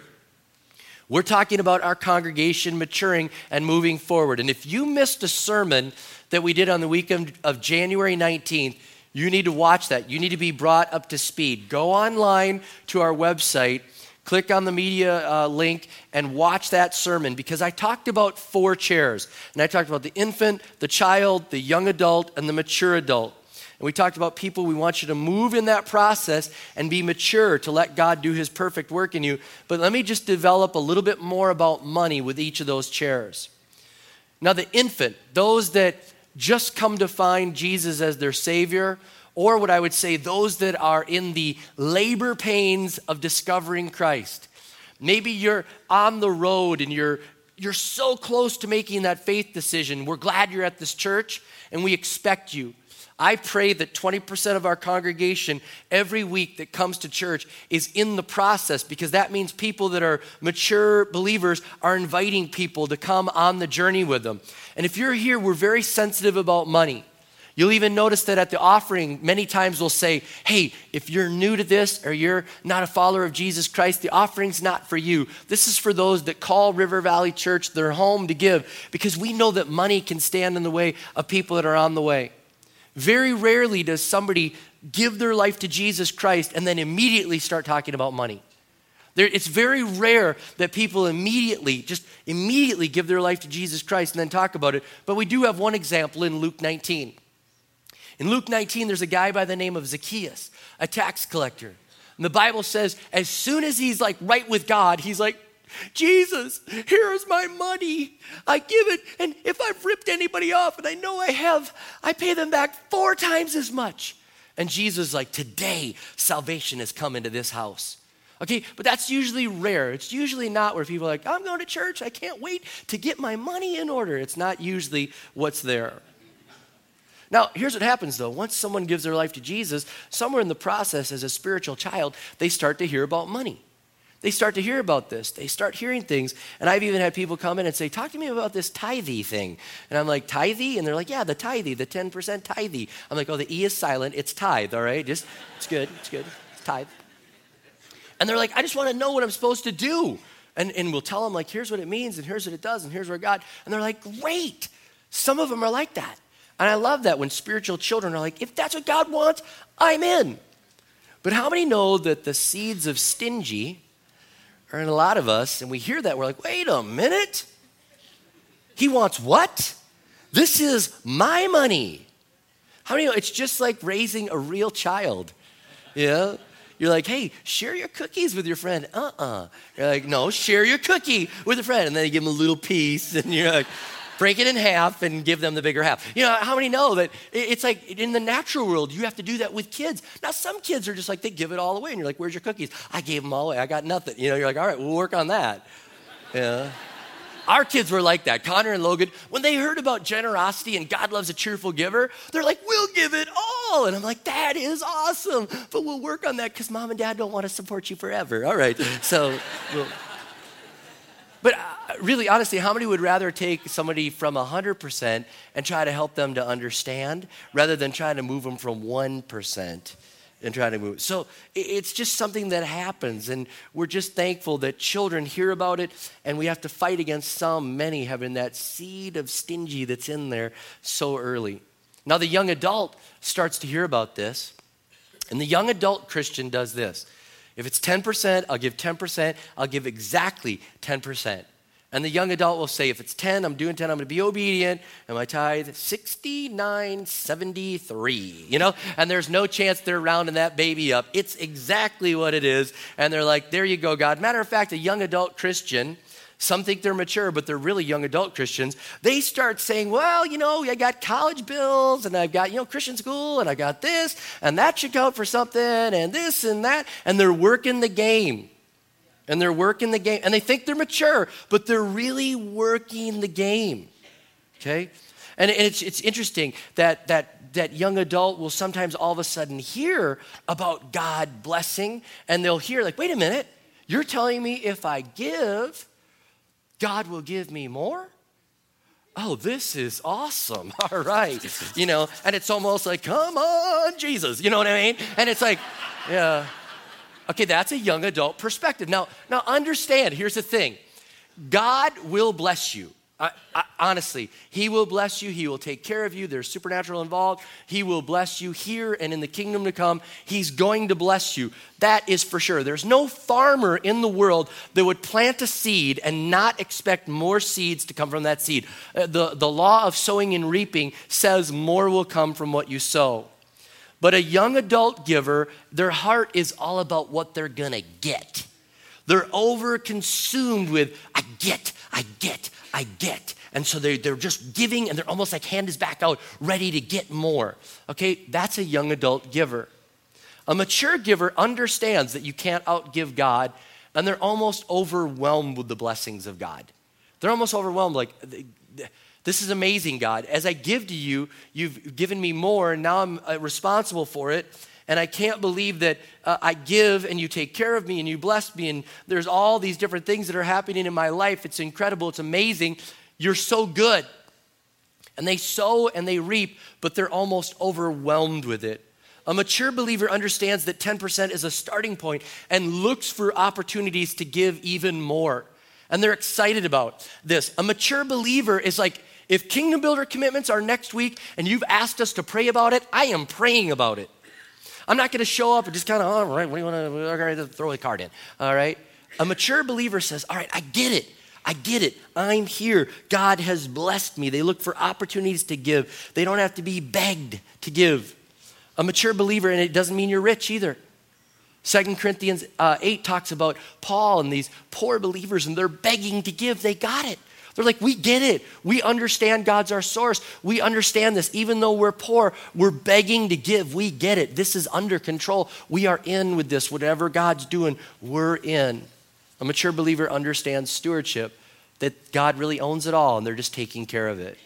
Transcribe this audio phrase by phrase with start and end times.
[1.14, 4.40] we're talking about our congregation maturing and moving forward.
[4.40, 5.94] And if you missed a sermon
[6.32, 8.78] that we did on the weekend of January 19th,
[9.14, 10.10] you need to watch that.
[10.10, 11.70] You need to be brought up to speed.
[11.70, 13.84] Go online to our website,
[14.26, 18.76] click on the media uh, link, and watch that sermon because I talked about four
[18.76, 19.28] chairs.
[19.54, 23.36] And I talked about the infant, the child, the young adult, and the mature adult.
[23.84, 27.02] And we talked about people, we want you to move in that process and be
[27.02, 29.40] mature to let God do his perfect work in you.
[29.68, 32.90] But let me just develop a little bit more about money with each of those
[32.90, 33.50] chairs.
[34.40, 35.98] Now, the infant, those that
[36.38, 39.00] just come to find Jesus as their Savior,
[39.36, 44.48] or what I would say, those that are in the labor pains of discovering Christ.
[44.98, 47.20] Maybe you're on the road and you're,
[47.58, 50.06] you're so close to making that faith decision.
[50.06, 52.76] We're glad you're at this church and we expect you.
[53.24, 58.18] I pray that 20% of our congregation every week that comes to church is in
[58.18, 63.30] the process because that means people that are mature believers are inviting people to come
[63.30, 64.42] on the journey with them.
[64.76, 67.06] And if you're here, we're very sensitive about money.
[67.56, 71.56] You'll even notice that at the offering, many times we'll say, Hey, if you're new
[71.56, 75.30] to this or you're not a follower of Jesus Christ, the offering's not for you.
[75.48, 79.32] This is for those that call River Valley Church their home to give because we
[79.32, 82.34] know that money can stand in the way of people that are on the way.
[82.96, 84.56] Very rarely does somebody
[84.92, 88.44] give their life to Jesus Christ and then immediately start talking about money.
[89.16, 94.14] There, it's very rare that people immediately, just immediately give their life to Jesus Christ
[94.14, 94.84] and then talk about it.
[95.06, 97.14] But we do have one example in Luke 19.
[98.20, 101.76] In Luke 19, there's a guy by the name of Zacchaeus, a tax collector.
[102.18, 105.38] And the Bible says, as soon as he's like right with God, he's like,
[105.94, 108.20] Jesus, here's my money.
[108.46, 109.02] I give it.
[109.20, 112.90] And if I've ripped anybody off, and I know I have, I pay them back
[112.90, 114.16] four times as much.
[114.58, 117.98] And Jesus, is like, today, salvation has come into this house.
[118.42, 119.92] Okay, but that's usually rare.
[119.94, 122.02] It's usually not where people are like, I'm going to church.
[122.02, 124.18] I can't wait to get my money in order.
[124.18, 125.94] It's not usually what's there.
[127.32, 128.30] Now, here's what happens though.
[128.30, 132.16] Once someone gives their life to Jesus, somewhere in the process as a spiritual child,
[132.38, 133.64] they start to hear about money.
[134.24, 135.32] They start to hear about this.
[135.32, 136.34] They start hearing things.
[136.62, 139.26] And I've even had people come in and say, Talk to me about this tithe
[139.26, 139.58] thing.
[139.90, 140.78] And I'm like, Tithe?
[140.78, 142.90] And they're like, Yeah, the tithe, the 10% tithe.
[143.12, 144.16] I'm like, Oh, the E is silent.
[144.18, 145.06] It's tithe, all right?
[145.06, 145.26] Just,
[145.58, 145.90] it's good.
[146.00, 146.26] It's good.
[146.54, 146.88] It's tithe.
[148.18, 150.18] And they're like, I just want to know what I'm supposed to do.
[150.56, 152.86] And, and we'll tell them, like, here's what it means, and here's what it does,
[152.86, 153.42] and here's where God.
[153.66, 154.70] And they're like, Great.
[155.10, 156.18] Some of them are like that.
[156.60, 159.42] And I love that when spiritual children are like, if that's what God wants,
[159.78, 160.40] I'm in.
[161.24, 163.83] But how many know that the seeds of stingy
[164.74, 167.46] are in a lot of us, and we hear that, we're like, wait a minute.
[168.76, 169.76] He wants what?
[170.32, 172.08] This is my money.
[172.84, 175.32] How many know it's just like raising a real child?
[175.94, 176.38] Yeah?
[176.80, 178.88] You're like, hey, share your cookies with your friend.
[178.96, 179.24] Uh uh-uh.
[179.24, 179.48] uh.
[179.78, 181.86] you are like, no, share your cookie with a friend.
[181.86, 183.68] And then you give them a little piece, and you're like,
[184.24, 186.10] break it in half and give them the bigger half.
[186.16, 189.22] You know, how many know that it's like in the natural world, you have to
[189.22, 190.02] do that with kids.
[190.24, 192.34] Now, some kids are just like, they give it all away, and you're like, where's
[192.34, 192.70] your cookies?
[192.94, 193.60] I gave them all away.
[193.60, 194.16] I got nothing.
[194.18, 195.68] You know, you're like, all right, we'll work on that.
[196.34, 196.72] Yeah.
[197.50, 198.46] Our kids were like that.
[198.46, 202.46] Connor and Logan, when they heard about generosity and God loves a cheerful giver, they're
[202.46, 203.88] like, we'll give it all.
[203.88, 205.50] And I'm like, that is awesome.
[205.70, 208.46] But we'll work on that because mom and dad don't want to support you forever.
[208.46, 208.80] All right.
[209.02, 209.38] So,
[209.74, 209.86] we'll.
[211.42, 211.56] But
[212.04, 216.36] really, honestly, how many would rather take somebody from 100% and try to help them
[216.36, 219.96] to understand rather than trying to move them from 1%?
[220.44, 221.00] and try to move.
[221.00, 225.92] So it's just something that happens, and we're just thankful that children hear about it,
[226.26, 230.30] and we have to fight against some, many having that seed of stingy that's in
[230.30, 231.62] there so early.
[232.06, 234.54] Now, the young adult starts to hear about this,
[235.32, 237.06] and the young adult Christian does this.
[237.56, 239.36] If it's 10%, I'll give 10%.
[239.58, 241.46] I'll give exactly 10%.
[241.94, 244.08] And the young adult will say, if it's 10, I'm doing 10, I'm going to
[244.08, 244.82] be obedient.
[245.08, 248.74] And my tithe, 69.73, you know?
[248.98, 251.06] And there's no chance they're rounding that baby up.
[251.14, 252.74] It's exactly what it is.
[252.98, 254.20] And they're like, there you go, God.
[254.20, 255.96] Matter of fact, a young adult Christian
[256.44, 258.76] some think they're mature, but they're really young adult Christians.
[259.02, 262.66] They start saying, well, you know, I got college bills and I've got, you know,
[262.66, 266.66] Christian school and I got this and that should count for something and this and
[266.66, 266.86] that.
[267.06, 268.50] And they're working the game.
[269.28, 270.22] And they're working the game.
[270.24, 273.90] And they think they're mature, but they're really working the game.
[274.60, 274.90] Okay?
[275.38, 279.60] And it's, it's interesting that, that, that young adult will sometimes all of a sudden
[279.60, 283.48] hear about God blessing, and they'll hear, like, wait a minute,
[283.88, 285.88] you're telling me if I give,
[286.80, 288.10] God will give me more?
[289.16, 290.74] Oh, this is awesome.
[290.92, 291.40] All right.
[291.76, 294.42] You know, and it's almost like, come on, Jesus.
[294.42, 294.98] You know what I mean?
[295.18, 295.60] And it's like,
[296.10, 296.48] yeah.
[297.30, 298.90] Okay, that's a young adult perspective.
[298.90, 300.78] Now, now understand, here's the thing.
[301.50, 302.92] God will bless you.
[303.20, 305.32] I, I, honestly, He will bless you.
[305.32, 306.28] He will take care of you.
[306.28, 307.44] There's supernatural involved.
[307.68, 310.02] He will bless you here and in the kingdom to come.
[310.26, 311.52] He's going to bless you.
[311.80, 312.64] That is for sure.
[312.64, 317.40] There's no farmer in the world that would plant a seed and not expect more
[317.40, 318.66] seeds to come from that seed.
[318.96, 322.80] Uh, the, the law of sowing and reaping says more will come from what you
[322.80, 323.28] sow.
[324.04, 328.46] But a young adult giver, their heart is all about what they're gonna get.
[329.06, 333.34] They're over consumed with, I get, I get, I get.
[333.54, 336.70] And so they're, they're just giving and they're almost like hand is back out, ready
[336.72, 337.56] to get more.
[337.88, 339.70] Okay, that's a young adult giver.
[340.50, 343.54] A mature giver understands that you can't outgive God,
[343.96, 346.66] and they're almost overwhelmed with the blessings of God.
[347.22, 348.10] They're almost overwhelmed, like,
[349.24, 350.26] this is amazing, God.
[350.26, 354.32] As I give to you, you've given me more, and now I'm uh, responsible for
[354.32, 354.46] it.
[354.88, 358.10] And I can't believe that uh, I give and you take care of me and
[358.10, 361.46] you bless me, and there's all these different things that are happening in my life.
[361.46, 362.78] It's incredible, it's amazing.
[363.18, 364.06] You're so good.
[365.16, 368.84] And they sow and they reap, but they're almost overwhelmed with it.
[369.26, 374.26] A mature believer understands that 10% is a starting point and looks for opportunities to
[374.26, 375.46] give even more.
[375.90, 377.54] And they're excited about this.
[377.58, 382.02] A mature believer is like, if Kingdom Builder commitments are next week and you've asked
[382.02, 384.10] us to pray about it, I am praying about it.
[384.88, 386.66] I'm not going to show up and just kind of, all right, what do you
[386.66, 388.78] want to, all right, throw a card in, all right?
[389.20, 391.08] A mature believer says, all right, I get it.
[391.46, 391.98] I get it.
[392.16, 392.90] I'm here.
[393.10, 394.30] God has blessed me.
[394.30, 396.12] They look for opportunities to give.
[396.14, 398.16] They don't have to be begged to give.
[398.78, 400.78] A mature believer, and it doesn't mean you're rich either.
[401.64, 406.32] Second Corinthians uh, 8 talks about Paul and these poor believers, and they're begging to
[406.32, 406.62] give.
[406.62, 407.20] They got it.
[407.56, 408.44] They're like, we get it.
[408.64, 410.22] We understand God's our source.
[410.42, 411.30] We understand this.
[411.34, 413.76] Even though we're poor, we're begging to give.
[413.76, 414.36] We get it.
[414.36, 415.50] This is under control.
[415.70, 416.72] We are in with this.
[416.72, 418.84] Whatever God's doing, we're in.
[419.40, 421.38] A mature believer understands stewardship,
[421.80, 424.38] that God really owns it all and they're just taking care of it.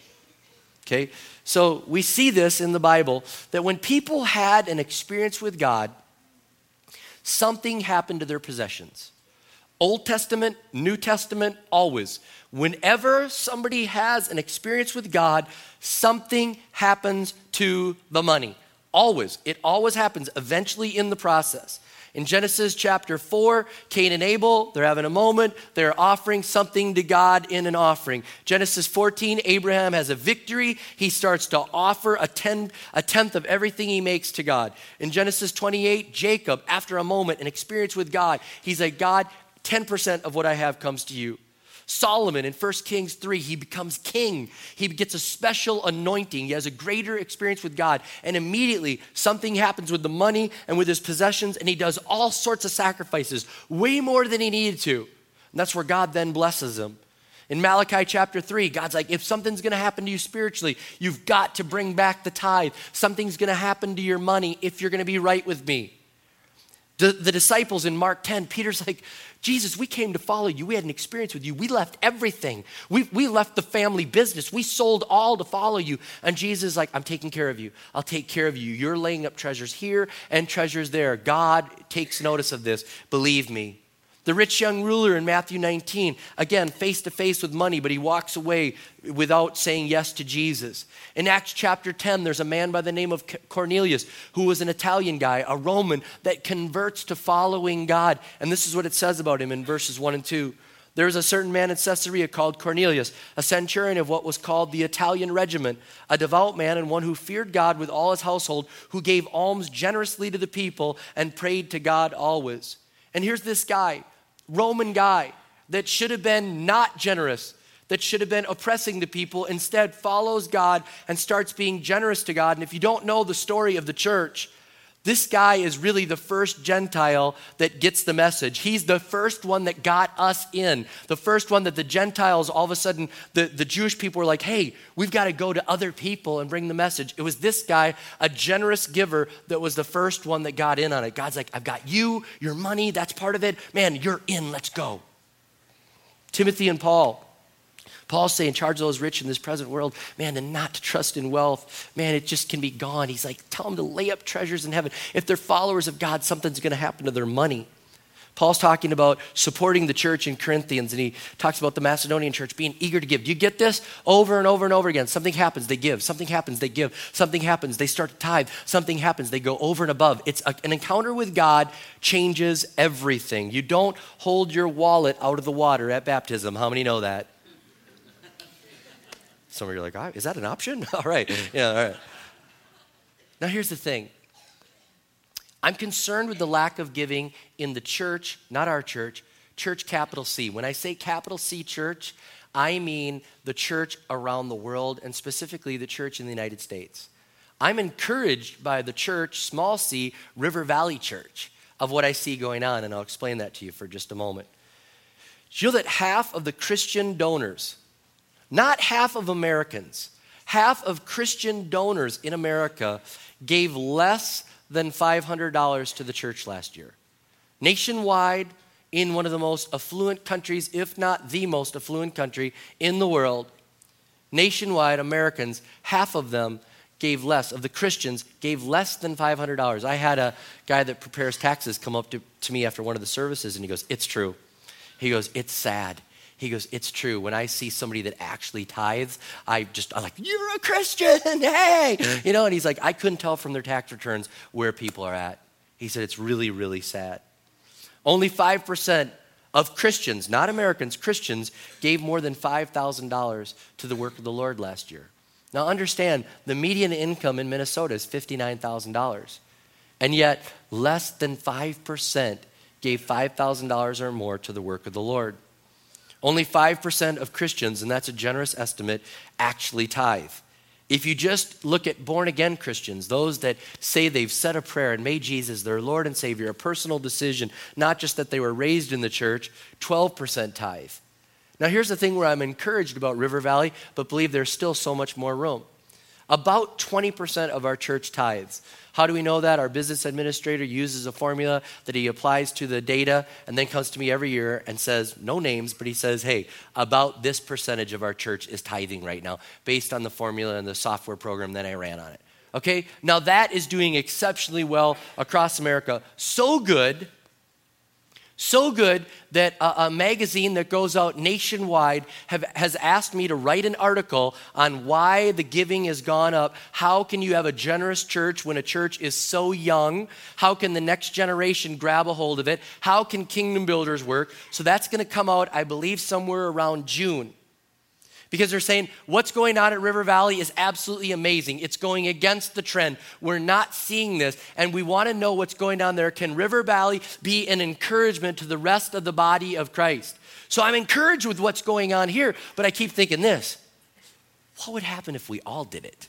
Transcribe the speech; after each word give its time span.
Okay? 0.86 1.10
So 1.44 1.84
we 1.86 2.02
see 2.02 2.30
this 2.30 2.60
in 2.60 2.72
the 2.72 2.80
Bible 2.80 3.24
that 3.52 3.64
when 3.64 3.78
people 3.78 4.24
had 4.24 4.68
an 4.68 4.78
experience 4.78 5.40
with 5.40 5.58
God, 5.58 5.90
something 7.22 7.80
happened 7.80 8.20
to 8.20 8.26
their 8.26 8.40
possessions. 8.40 9.12
Old 9.80 10.06
Testament, 10.06 10.56
New 10.72 10.96
Testament, 10.96 11.56
always. 11.70 12.20
Whenever 12.50 13.28
somebody 13.28 13.84
has 13.84 14.28
an 14.28 14.38
experience 14.38 14.94
with 14.94 15.12
God, 15.12 15.46
something 15.80 16.58
happens 16.72 17.34
to 17.52 17.96
the 18.10 18.22
money. 18.22 18.56
Always. 18.92 19.38
It 19.44 19.58
always 19.62 19.94
happens 19.94 20.30
eventually 20.34 20.96
in 20.96 21.10
the 21.10 21.16
process. 21.16 21.78
In 22.14 22.24
Genesis 22.24 22.74
chapter 22.74 23.18
4, 23.18 23.66
Cain 23.90 24.12
and 24.12 24.22
Abel, 24.22 24.72
they're 24.72 24.84
having 24.84 25.04
a 25.04 25.10
moment. 25.10 25.54
They're 25.74 25.98
offering 26.00 26.42
something 26.42 26.94
to 26.94 27.02
God 27.02 27.52
in 27.52 27.66
an 27.66 27.76
offering. 27.76 28.24
Genesis 28.44 28.86
14, 28.86 29.42
Abraham 29.44 29.92
has 29.92 30.10
a 30.10 30.14
victory. 30.14 30.78
He 30.96 31.10
starts 31.10 31.46
to 31.48 31.64
offer 31.72 32.16
a, 32.18 32.26
ten, 32.26 32.72
a 32.94 33.02
tenth 33.02 33.36
of 33.36 33.44
everything 33.44 33.88
he 33.88 34.00
makes 34.00 34.32
to 34.32 34.42
God. 34.42 34.72
In 34.98 35.10
Genesis 35.10 35.52
28, 35.52 36.12
Jacob, 36.12 36.62
after 36.66 36.96
a 36.98 37.04
moment, 37.04 37.40
an 37.40 37.46
experience 37.46 37.94
with 37.94 38.10
God, 38.10 38.40
he's 38.62 38.80
like, 38.80 38.98
God, 38.98 39.26
10% 39.68 40.22
of 40.22 40.34
what 40.34 40.46
I 40.46 40.54
have 40.54 40.80
comes 40.80 41.04
to 41.04 41.14
you. 41.14 41.38
Solomon 41.84 42.44
in 42.44 42.52
1 42.52 42.72
Kings 42.84 43.14
3, 43.14 43.38
he 43.38 43.56
becomes 43.56 43.98
king. 43.98 44.50
He 44.76 44.88
gets 44.88 45.14
a 45.14 45.18
special 45.18 45.84
anointing. 45.86 46.46
He 46.46 46.52
has 46.52 46.66
a 46.66 46.70
greater 46.70 47.16
experience 47.16 47.62
with 47.62 47.76
God. 47.76 48.02
And 48.22 48.36
immediately 48.36 49.00
something 49.14 49.54
happens 49.54 49.90
with 49.90 50.02
the 50.02 50.08
money 50.08 50.50
and 50.66 50.76
with 50.76 50.86
his 50.86 51.00
possessions, 51.00 51.56
and 51.56 51.68
he 51.68 51.74
does 51.74 51.98
all 52.06 52.30
sorts 52.30 52.66
of 52.66 52.70
sacrifices, 52.70 53.46
way 53.68 54.00
more 54.00 54.28
than 54.28 54.40
he 54.40 54.50
needed 54.50 54.80
to. 54.80 55.06
And 55.52 55.60
that's 55.60 55.74
where 55.74 55.84
God 55.84 56.12
then 56.12 56.32
blesses 56.32 56.78
him. 56.78 56.98
In 57.48 57.62
Malachi 57.62 58.04
chapter 58.04 58.42
3, 58.42 58.68
God's 58.68 58.94
like, 58.94 59.10
if 59.10 59.22
something's 59.22 59.62
gonna 59.62 59.76
happen 59.76 60.04
to 60.04 60.10
you 60.10 60.18
spiritually, 60.18 60.76
you've 60.98 61.24
got 61.24 61.54
to 61.54 61.64
bring 61.64 61.94
back 61.94 62.22
the 62.22 62.30
tithe. 62.30 62.74
Something's 62.92 63.38
gonna 63.38 63.54
happen 63.54 63.96
to 63.96 64.02
your 64.02 64.18
money 64.18 64.58
if 64.60 64.82
you're 64.82 64.90
gonna 64.90 65.06
be 65.06 65.18
right 65.18 65.46
with 65.46 65.66
me. 65.66 65.97
The, 66.98 67.12
the 67.12 67.30
disciples 67.30 67.84
in 67.84 67.96
Mark 67.96 68.24
10, 68.24 68.48
Peter's 68.48 68.84
like, 68.84 69.02
Jesus, 69.40 69.76
we 69.76 69.86
came 69.86 70.12
to 70.14 70.18
follow 70.18 70.48
you. 70.48 70.66
We 70.66 70.74
had 70.74 70.82
an 70.82 70.90
experience 70.90 71.32
with 71.32 71.44
you. 71.44 71.54
We 71.54 71.68
left 71.68 71.96
everything. 72.02 72.64
We, 72.90 73.04
we 73.12 73.28
left 73.28 73.54
the 73.54 73.62
family 73.62 74.04
business. 74.04 74.52
We 74.52 74.64
sold 74.64 75.04
all 75.08 75.36
to 75.36 75.44
follow 75.44 75.78
you. 75.78 75.98
And 76.24 76.36
Jesus 76.36 76.64
is 76.64 76.76
like, 76.76 76.90
I'm 76.92 77.04
taking 77.04 77.30
care 77.30 77.50
of 77.50 77.60
you. 77.60 77.70
I'll 77.94 78.02
take 78.02 78.26
care 78.26 78.48
of 78.48 78.56
you. 78.56 78.72
You're 78.72 78.98
laying 78.98 79.26
up 79.26 79.36
treasures 79.36 79.72
here 79.72 80.08
and 80.28 80.48
treasures 80.48 80.90
there. 80.90 81.16
God 81.16 81.70
takes 81.88 82.20
notice 82.20 82.50
of 82.50 82.64
this. 82.64 82.84
Believe 83.10 83.48
me. 83.48 83.80
The 84.28 84.34
rich 84.34 84.60
young 84.60 84.82
ruler 84.82 85.16
in 85.16 85.24
Matthew 85.24 85.58
19, 85.58 86.14
again, 86.36 86.68
face 86.68 87.00
to 87.00 87.10
face 87.10 87.40
with 87.40 87.54
money, 87.54 87.80
but 87.80 87.90
he 87.90 87.96
walks 87.96 88.36
away 88.36 88.74
without 89.10 89.56
saying 89.56 89.86
yes 89.86 90.12
to 90.12 90.22
Jesus. 90.22 90.84
In 91.16 91.26
Acts 91.26 91.54
chapter 91.54 91.94
10, 91.94 92.24
there's 92.24 92.38
a 92.38 92.44
man 92.44 92.70
by 92.70 92.82
the 92.82 92.92
name 92.92 93.10
of 93.10 93.24
Cornelius 93.48 94.04
who 94.34 94.44
was 94.44 94.60
an 94.60 94.68
Italian 94.68 95.16
guy, 95.16 95.46
a 95.48 95.56
Roman, 95.56 96.02
that 96.24 96.44
converts 96.44 97.04
to 97.04 97.16
following 97.16 97.86
God. 97.86 98.18
And 98.38 98.52
this 98.52 98.66
is 98.66 98.76
what 98.76 98.84
it 98.84 98.92
says 98.92 99.18
about 99.18 99.40
him 99.40 99.50
in 99.50 99.64
verses 99.64 99.98
1 99.98 100.12
and 100.12 100.22
2. 100.22 100.54
There 100.94 101.06
was 101.06 101.16
a 101.16 101.22
certain 101.22 101.50
man 101.50 101.70
in 101.70 101.78
Caesarea 101.78 102.28
called 102.28 102.58
Cornelius, 102.58 103.14
a 103.38 103.42
centurion 103.42 103.96
of 103.96 104.10
what 104.10 104.24
was 104.24 104.36
called 104.36 104.72
the 104.72 104.82
Italian 104.82 105.32
regiment, 105.32 105.78
a 106.10 106.18
devout 106.18 106.54
man 106.54 106.76
and 106.76 106.90
one 106.90 107.02
who 107.02 107.14
feared 107.14 107.50
God 107.50 107.78
with 107.78 107.88
all 107.88 108.10
his 108.10 108.20
household, 108.20 108.68
who 108.90 109.00
gave 109.00 109.26
alms 109.28 109.70
generously 109.70 110.30
to 110.30 110.36
the 110.36 110.46
people 110.46 110.98
and 111.16 111.34
prayed 111.34 111.70
to 111.70 111.78
God 111.78 112.12
always. 112.12 112.76
And 113.14 113.24
here's 113.24 113.40
this 113.40 113.64
guy 113.64 114.04
Roman 114.48 114.92
guy 114.92 115.32
that 115.68 115.86
should 115.86 116.10
have 116.10 116.22
been 116.22 116.64
not 116.66 116.96
generous, 116.96 117.54
that 117.88 118.02
should 118.02 118.20
have 118.20 118.30
been 118.30 118.46
oppressing 118.46 119.00
the 119.00 119.06
people, 119.06 119.44
instead 119.44 119.94
follows 119.94 120.48
God 120.48 120.82
and 121.06 121.18
starts 121.18 121.52
being 121.52 121.82
generous 121.82 122.22
to 122.24 122.34
God. 122.34 122.56
And 122.56 122.64
if 122.64 122.72
you 122.72 122.80
don't 122.80 123.04
know 123.04 123.24
the 123.24 123.34
story 123.34 123.76
of 123.76 123.86
the 123.86 123.92
church, 123.92 124.50
this 125.04 125.26
guy 125.26 125.56
is 125.56 125.78
really 125.78 126.04
the 126.04 126.16
first 126.16 126.62
Gentile 126.62 127.34
that 127.58 127.80
gets 127.80 128.02
the 128.02 128.12
message. 128.12 128.58
He's 128.58 128.84
the 128.84 129.00
first 129.00 129.44
one 129.44 129.64
that 129.64 129.82
got 129.82 130.10
us 130.18 130.46
in. 130.52 130.86
The 131.06 131.16
first 131.16 131.50
one 131.50 131.62
that 131.64 131.76
the 131.76 131.84
Gentiles, 131.84 132.50
all 132.50 132.64
of 132.64 132.70
a 132.70 132.76
sudden, 132.76 133.08
the, 133.32 133.46
the 133.46 133.64
Jewish 133.64 133.96
people 133.96 134.18
were 134.18 134.26
like, 134.26 134.42
hey, 134.42 134.74
we've 134.96 135.10
got 135.10 135.24
to 135.24 135.32
go 135.32 135.52
to 135.52 135.70
other 135.70 135.92
people 135.92 136.40
and 136.40 136.50
bring 136.50 136.68
the 136.68 136.74
message. 136.74 137.14
It 137.16 137.22
was 137.22 137.36
this 137.36 137.62
guy, 137.62 137.94
a 138.20 138.28
generous 138.28 138.86
giver, 138.86 139.28
that 139.46 139.60
was 139.60 139.76
the 139.76 139.84
first 139.84 140.26
one 140.26 140.42
that 140.42 140.52
got 140.56 140.78
in 140.78 140.92
on 140.92 141.04
it. 141.04 141.14
God's 141.14 141.36
like, 141.36 141.50
I've 141.54 141.64
got 141.64 141.88
you, 141.88 142.24
your 142.40 142.54
money, 142.54 142.90
that's 142.90 143.12
part 143.12 143.34
of 143.34 143.44
it. 143.44 143.56
Man, 143.72 143.96
you're 143.96 144.20
in, 144.26 144.50
let's 144.50 144.68
go. 144.68 145.00
Timothy 146.32 146.68
and 146.68 146.80
Paul. 146.80 147.27
Paul's 148.08 148.34
saying, 148.34 148.54
charge 148.54 148.78
those 148.78 149.00
rich 149.00 149.20
in 149.20 149.28
this 149.28 149.38
present 149.38 149.68
world, 149.68 149.94
man, 150.18 150.36
and 150.38 150.52
not 150.52 150.74
to 150.74 150.80
trust 150.80 151.16
in 151.18 151.30
wealth. 151.30 151.90
Man, 151.94 152.14
it 152.14 152.26
just 152.26 152.48
can 152.48 152.60
be 152.60 152.70
gone. 152.70 153.08
He's 153.08 153.24
like, 153.24 153.42
tell 153.50 153.66
them 153.66 153.76
to 153.76 153.82
lay 153.82 154.10
up 154.10 154.24
treasures 154.24 154.64
in 154.64 154.72
heaven. 154.72 154.90
If 155.12 155.26
they're 155.26 155.36
followers 155.36 155.88
of 155.88 155.98
God, 155.98 156.24
something's 156.24 156.58
going 156.58 156.70
to 156.70 156.76
happen 156.76 157.04
to 157.04 157.10
their 157.10 157.26
money. 157.26 157.68
Paul's 158.34 158.58
talking 158.58 158.92
about 158.92 159.18
supporting 159.34 159.88
the 159.88 159.92
church 159.92 160.28
in 160.28 160.36
Corinthians, 160.36 160.92
and 160.92 161.00
he 161.00 161.14
talks 161.38 161.58
about 161.58 161.74
the 161.74 161.80
Macedonian 161.80 162.32
church 162.32 162.56
being 162.56 162.76
eager 162.78 163.00
to 163.00 163.06
give. 163.06 163.24
Do 163.24 163.30
you 163.30 163.34
get 163.34 163.58
this? 163.58 163.82
Over 164.06 164.38
and 164.38 164.46
over 164.46 164.64
and 164.64 164.72
over 164.72 164.88
again. 164.88 165.08
Something 165.08 165.34
happens, 165.34 165.66
they 165.66 165.76
give. 165.76 166.04
Something 166.04 166.28
happens, 166.28 166.60
they 166.60 166.68
give. 166.68 166.94
Something 167.12 167.42
happens, 167.42 167.78
they 167.78 167.88
start 167.88 168.10
to 168.10 168.16
tithe. 168.16 168.48
Something 168.64 168.98
happens, 168.98 169.30
they 169.30 169.40
go 169.40 169.58
over 169.58 169.82
and 169.82 169.90
above. 169.90 170.22
It's 170.24 170.40
a, 170.46 170.54
an 170.62 170.72
encounter 170.72 171.12
with 171.12 171.34
God 171.34 171.68
changes 172.00 172.64
everything. 172.78 173.50
You 173.50 173.60
don't 173.60 173.96
hold 174.18 174.54
your 174.54 174.68
wallet 174.68 175.18
out 175.20 175.40
of 175.40 175.44
the 175.44 175.50
water 175.50 175.90
at 175.90 176.04
baptism. 176.04 176.54
How 176.54 176.68
many 176.68 176.84
know 176.84 177.00
that? 177.00 177.26
Some 179.58 179.68
of 179.68 179.74
you 179.74 179.80
are 179.80 179.82
like, 179.82 179.96
oh, 179.96 180.12
is 180.14 180.22
that 180.22 180.36
an 180.36 180.44
option? 180.44 180.86
all 180.92 181.02
right. 181.02 181.28
Yeah, 181.52 181.68
all 181.68 181.74
right. 181.74 181.96
Now, 183.40 183.48
here's 183.48 183.68
the 183.68 183.76
thing 183.76 184.08
I'm 185.64 185.74
concerned 185.74 186.28
with 186.28 186.38
the 186.38 186.46
lack 186.46 186.78
of 186.78 186.92
giving 186.92 187.32
in 187.58 187.72
the 187.72 187.80
church, 187.80 188.38
not 188.50 188.68
our 188.68 188.82
church, 188.82 189.24
church 189.56 189.86
capital 189.86 190.24
C. 190.24 190.48
When 190.48 190.64
I 190.64 190.70
say 190.70 190.94
capital 190.94 191.38
C 191.38 191.64
church, 191.64 192.14
I 192.54 192.78
mean 192.78 193.22
the 193.44 193.52
church 193.52 193.98
around 194.08 194.48
the 194.48 194.54
world 194.54 195.00
and 195.02 195.12
specifically 195.12 195.76
the 195.76 195.88
church 195.88 196.20
in 196.20 196.26
the 196.26 196.32
United 196.32 196.60
States. 196.60 197.08
I'm 197.60 197.80
encouraged 197.80 198.62
by 198.62 198.82
the 198.82 198.92
church, 198.92 199.40
small 199.40 199.76
c, 199.76 200.14
River 200.36 200.62
Valley 200.62 200.98
Church, 200.98 201.50
of 201.80 201.90
what 201.90 202.04
I 202.04 202.12
see 202.12 202.36
going 202.36 202.62
on, 202.62 202.84
and 202.84 202.94
I'll 202.94 203.02
explain 203.02 203.38
that 203.38 203.54
to 203.54 203.64
you 203.64 203.72
for 203.72 203.88
just 203.88 204.12
a 204.12 204.14
moment. 204.14 204.46
You 205.50 205.68
know 205.68 205.72
that 205.72 205.86
half 205.86 206.32
of 206.32 206.44
the 206.44 206.52
Christian 206.52 207.16
donors, 207.16 207.74
not 208.50 208.80
half 208.80 209.16
of 209.16 209.28
Americans, 209.28 210.10
half 210.46 210.82
of 210.84 211.04
Christian 211.04 211.68
donors 211.68 212.18
in 212.22 212.32
America 212.32 213.00
gave 213.44 213.76
less 213.76 214.44
than 214.70 214.90
$500 214.90 215.94
to 215.96 216.04
the 216.04 216.12
church 216.12 216.46
last 216.46 216.76
year? 216.76 216.94
Nationwide, 217.60 218.48
in 218.90 219.14
one 219.14 219.26
of 219.26 219.32
the 219.32 219.38
most 219.38 219.72
affluent 219.74 220.24
countries, 220.24 220.70
if 220.72 220.96
not 220.96 221.28
the 221.28 221.46
most 221.46 221.76
affluent 221.76 222.14
country 222.14 222.54
in 222.80 222.98
the 222.98 223.08
world, 223.08 223.50
nationwide, 224.32 224.98
Americans, 224.98 225.62
half 225.82 226.14
of 226.14 226.30
them 226.30 226.60
gave 226.98 227.22
less, 227.22 227.52
of 227.52 227.62
the 227.62 227.68
Christians, 227.68 228.24
gave 228.40 228.64
less 228.64 228.96
than 228.96 229.14
$500. 229.14 229.84
I 229.84 229.94
had 229.94 230.18
a 230.18 230.34
guy 230.66 230.82
that 230.84 231.00
prepares 231.00 231.36
taxes 231.36 231.78
come 231.78 231.94
up 231.94 232.10
to, 232.10 232.20
to 232.42 232.52
me 232.52 232.64
after 232.66 232.82
one 232.82 232.96
of 232.96 233.00
the 233.00 233.06
services 233.06 233.56
and 233.56 233.64
he 233.64 233.68
goes, 233.68 233.84
It's 233.88 234.06
true. 234.06 234.34
He 234.98 235.10
goes, 235.10 235.30
It's 235.34 235.52
sad. 235.52 236.00
He 236.38 236.48
goes, 236.48 236.66
It's 236.72 236.90
true. 236.90 237.20
When 237.20 237.34
I 237.34 237.46
see 237.46 237.68
somebody 237.68 238.02
that 238.02 238.14
actually 238.20 238.64
tithes, 238.64 239.18
I 239.46 239.64
just, 239.64 239.94
I'm 239.94 240.02
like, 240.02 240.14
You're 240.16 240.54
a 240.54 240.58
Christian. 240.58 241.18
Hey. 241.48 241.98
You 242.24 242.32
know, 242.32 242.46
and 242.46 242.54
he's 242.54 242.64
like, 242.64 242.78
I 242.80 242.92
couldn't 242.92 243.18
tell 243.18 243.36
from 243.36 243.52
their 243.52 243.62
tax 243.62 243.92
returns 243.92 244.28
where 244.52 244.72
people 244.72 245.04
are 245.04 245.14
at. 245.14 245.40
He 245.76 245.88
said, 245.88 246.04
It's 246.04 246.18
really, 246.18 246.50
really 246.50 246.80
sad. 246.80 247.20
Only 248.06 248.30
5% 248.30 249.10
of 249.52 249.74
Christians, 249.74 250.30
not 250.30 250.48
Americans, 250.48 250.96
Christians, 250.96 251.50
gave 251.80 252.00
more 252.00 252.20
than 252.20 252.34
$5,000 252.34 253.54
to 253.78 253.86
the 253.86 253.96
work 253.96 254.16
of 254.18 254.24
the 254.24 254.32
Lord 254.32 254.60
last 254.60 254.90
year. 254.90 255.08
Now, 255.52 255.66
understand 255.66 256.24
the 256.46 256.54
median 256.54 256.92
income 256.92 257.38
in 257.38 257.50
Minnesota 257.50 257.94
is 257.94 258.06
$59,000. 258.06 259.38
And 260.00 260.14
yet, 260.14 260.42
less 260.70 261.10
than 261.10 261.36
5% 261.36 262.38
gave 262.80 263.00
$5,000 263.00 264.00
or 264.00 264.12
more 264.12 264.38
to 264.38 264.52
the 264.52 264.62
work 264.62 264.86
of 264.86 264.92
the 264.92 265.00
Lord. 265.00 265.36
Only 266.22 266.44
5% 266.44 267.18
of 267.18 267.32
Christians, 267.32 267.82
and 267.82 267.90
that's 267.90 268.08
a 268.08 268.12
generous 268.12 268.56
estimate, 268.58 269.02
actually 269.38 269.86
tithe. 269.86 270.32
If 270.88 271.04
you 271.04 271.14
just 271.14 271.64
look 271.64 271.86
at 271.86 272.04
born 272.04 272.28
again 272.28 272.56
Christians, 272.56 273.08
those 273.08 273.40
that 273.40 273.58
say 273.78 274.08
they've 274.08 274.32
said 274.32 274.56
a 274.56 274.62
prayer 274.62 274.92
and 274.92 275.04
made 275.04 275.22
Jesus 275.22 275.62
their 275.62 275.82
Lord 275.82 276.06
and 276.06 276.16
Savior, 276.16 276.48
a 276.48 276.54
personal 276.54 276.98
decision, 276.98 277.50
not 277.76 277.98
just 277.98 278.16
that 278.16 278.30
they 278.30 278.40
were 278.40 278.54
raised 278.54 278.92
in 278.92 279.02
the 279.02 279.10
church, 279.10 279.50
12% 279.80 280.54
tithe. 280.54 280.90
Now, 281.60 281.68
here's 281.68 281.88
the 281.88 281.96
thing 281.96 282.16
where 282.16 282.28
I'm 282.28 282.40
encouraged 282.40 282.96
about 282.96 283.18
River 283.18 283.40
Valley, 283.40 283.72
but 283.94 284.08
believe 284.08 284.32
there's 284.32 284.52
still 284.52 284.74
so 284.74 284.94
much 284.94 285.16
more 285.16 285.36
room. 285.36 285.64
About 286.28 286.78
20% 286.78 287.48
of 287.48 287.64
our 287.64 287.76
church 287.76 288.12
tithes. 288.12 288.60
How 288.92 289.06
do 289.06 289.12
we 289.12 289.22
know 289.22 289.40
that? 289.40 289.58
Our 289.58 289.68
business 289.68 290.04
administrator 290.04 290.64
uses 290.64 291.06
a 291.06 291.12
formula 291.12 291.62
that 291.86 291.94
he 291.94 292.06
applies 292.06 292.52
to 292.52 292.66
the 292.66 292.80
data 292.80 293.26
and 293.46 293.56
then 293.56 293.66
comes 293.66 293.90
to 293.90 293.98
me 293.98 294.10
every 294.10 294.30
year 294.30 294.62
and 294.66 294.78
says, 294.78 295.16
no 295.20 295.38
names, 295.38 295.72
but 295.72 295.86
he 295.86 295.94
says, 295.94 296.22
hey, 296.22 296.48
about 296.76 297.22
this 297.22 297.40
percentage 297.40 297.92
of 297.92 298.02
our 298.02 298.12
church 298.12 298.48
is 298.48 298.60
tithing 298.60 299.04
right 299.04 299.22
now 299.22 299.38
based 299.64 299.92
on 299.92 300.02
the 300.02 300.10
formula 300.10 300.56
and 300.56 300.66
the 300.66 300.74
software 300.74 301.16
program 301.16 301.52
that 301.52 301.64
I 301.64 301.74
ran 301.74 302.00
on 302.00 302.12
it. 302.12 302.20
Okay? 302.54 302.86
Now 303.02 303.20
that 303.20 303.52
is 303.52 303.66
doing 303.66 303.94
exceptionally 303.94 304.64
well 304.64 304.96
across 305.16 305.58
America. 305.58 306.02
So 306.16 306.60
good 306.60 307.08
so 308.40 308.70
good 308.70 309.04
that 309.32 309.54
a, 309.60 309.86
a, 309.86 309.90
magazine 309.90 310.54
that 310.54 310.70
goes 310.70 310.94
out 310.94 311.18
nationwide 311.18 312.04
have, 312.28 312.44
has 312.54 312.76
asked 312.76 313.12
me 313.12 313.26
to 313.26 313.34
write 313.34 313.64
an 313.64 313.74
article 313.74 314.36
on 314.54 314.86
why 314.86 315.32
the 315.32 315.42
giving 315.42 315.86
has 315.86 316.02
gone 316.02 316.34
up. 316.34 316.54
How 316.70 317.02
can 317.02 317.20
you 317.20 317.34
have 317.34 317.46
a 317.46 317.52
generous 317.52 318.04
church 318.04 318.44
when 318.44 318.56
a 318.56 318.62
church 318.62 319.00
is 319.00 319.16
so 319.16 319.50
young? 319.50 320.06
How 320.36 320.54
can 320.54 320.72
the 320.72 320.80
next 320.80 321.10
generation 321.10 321.76
grab 321.76 322.06
a 322.06 322.14
hold 322.14 322.38
of 322.38 322.46
it? 322.46 322.60
How 322.80 323.02
can 323.02 323.26
kingdom 323.26 323.66
builders 323.66 324.04
work? 324.04 324.32
So 324.52 324.62
that's 324.62 324.86
going 324.86 325.04
to 325.04 325.10
come 325.10 325.28
out, 325.28 325.48
I 325.52 325.64
believe, 325.64 325.98
somewhere 325.98 326.46
around 326.46 326.86
June 326.86 327.34
because 328.30 328.50
they're 328.50 328.60
saying 328.60 328.88
what's 329.06 329.32
going 329.32 329.56
on 329.58 329.72
at 329.72 329.80
River 329.80 330.04
Valley 330.04 330.40
is 330.40 330.52
absolutely 330.56 331.12
amazing. 331.12 331.60
It's 331.60 331.76
going 331.76 332.06
against 332.06 332.54
the 332.54 332.62
trend. 332.62 332.98
We're 333.20 333.38
not 333.38 333.74
seeing 333.74 334.18
this, 334.18 334.36
and 334.56 334.72
we 334.72 334.82
want 334.82 335.08
to 335.08 335.14
know 335.14 335.34
what's 335.34 335.54
going 335.54 335.80
on 335.80 335.96
there. 335.96 336.10
Can 336.10 336.34
River 336.34 336.62
Valley 336.62 337.00
be 337.22 337.48
an 337.48 337.60
encouragement 337.60 338.38
to 338.38 338.46
the 338.46 338.58
rest 338.58 338.94
of 338.94 339.04
the 339.04 339.12
body 339.12 339.56
of 339.56 339.72
Christ? 339.72 340.18
So 340.48 340.62
I'm 340.62 340.74
encouraged 340.74 341.26
with 341.26 341.40
what's 341.40 341.62
going 341.62 341.92
on 341.92 342.08
here, 342.08 342.34
but 342.56 342.66
I 342.66 342.70
keep 342.70 342.90
thinking 342.90 343.20
this 343.20 343.58
what 344.66 344.72
would 344.74 344.82
happen 344.82 345.14
if 345.14 345.28
we 345.28 345.40
all 345.42 345.64
did 345.64 345.84
it? 345.84 346.08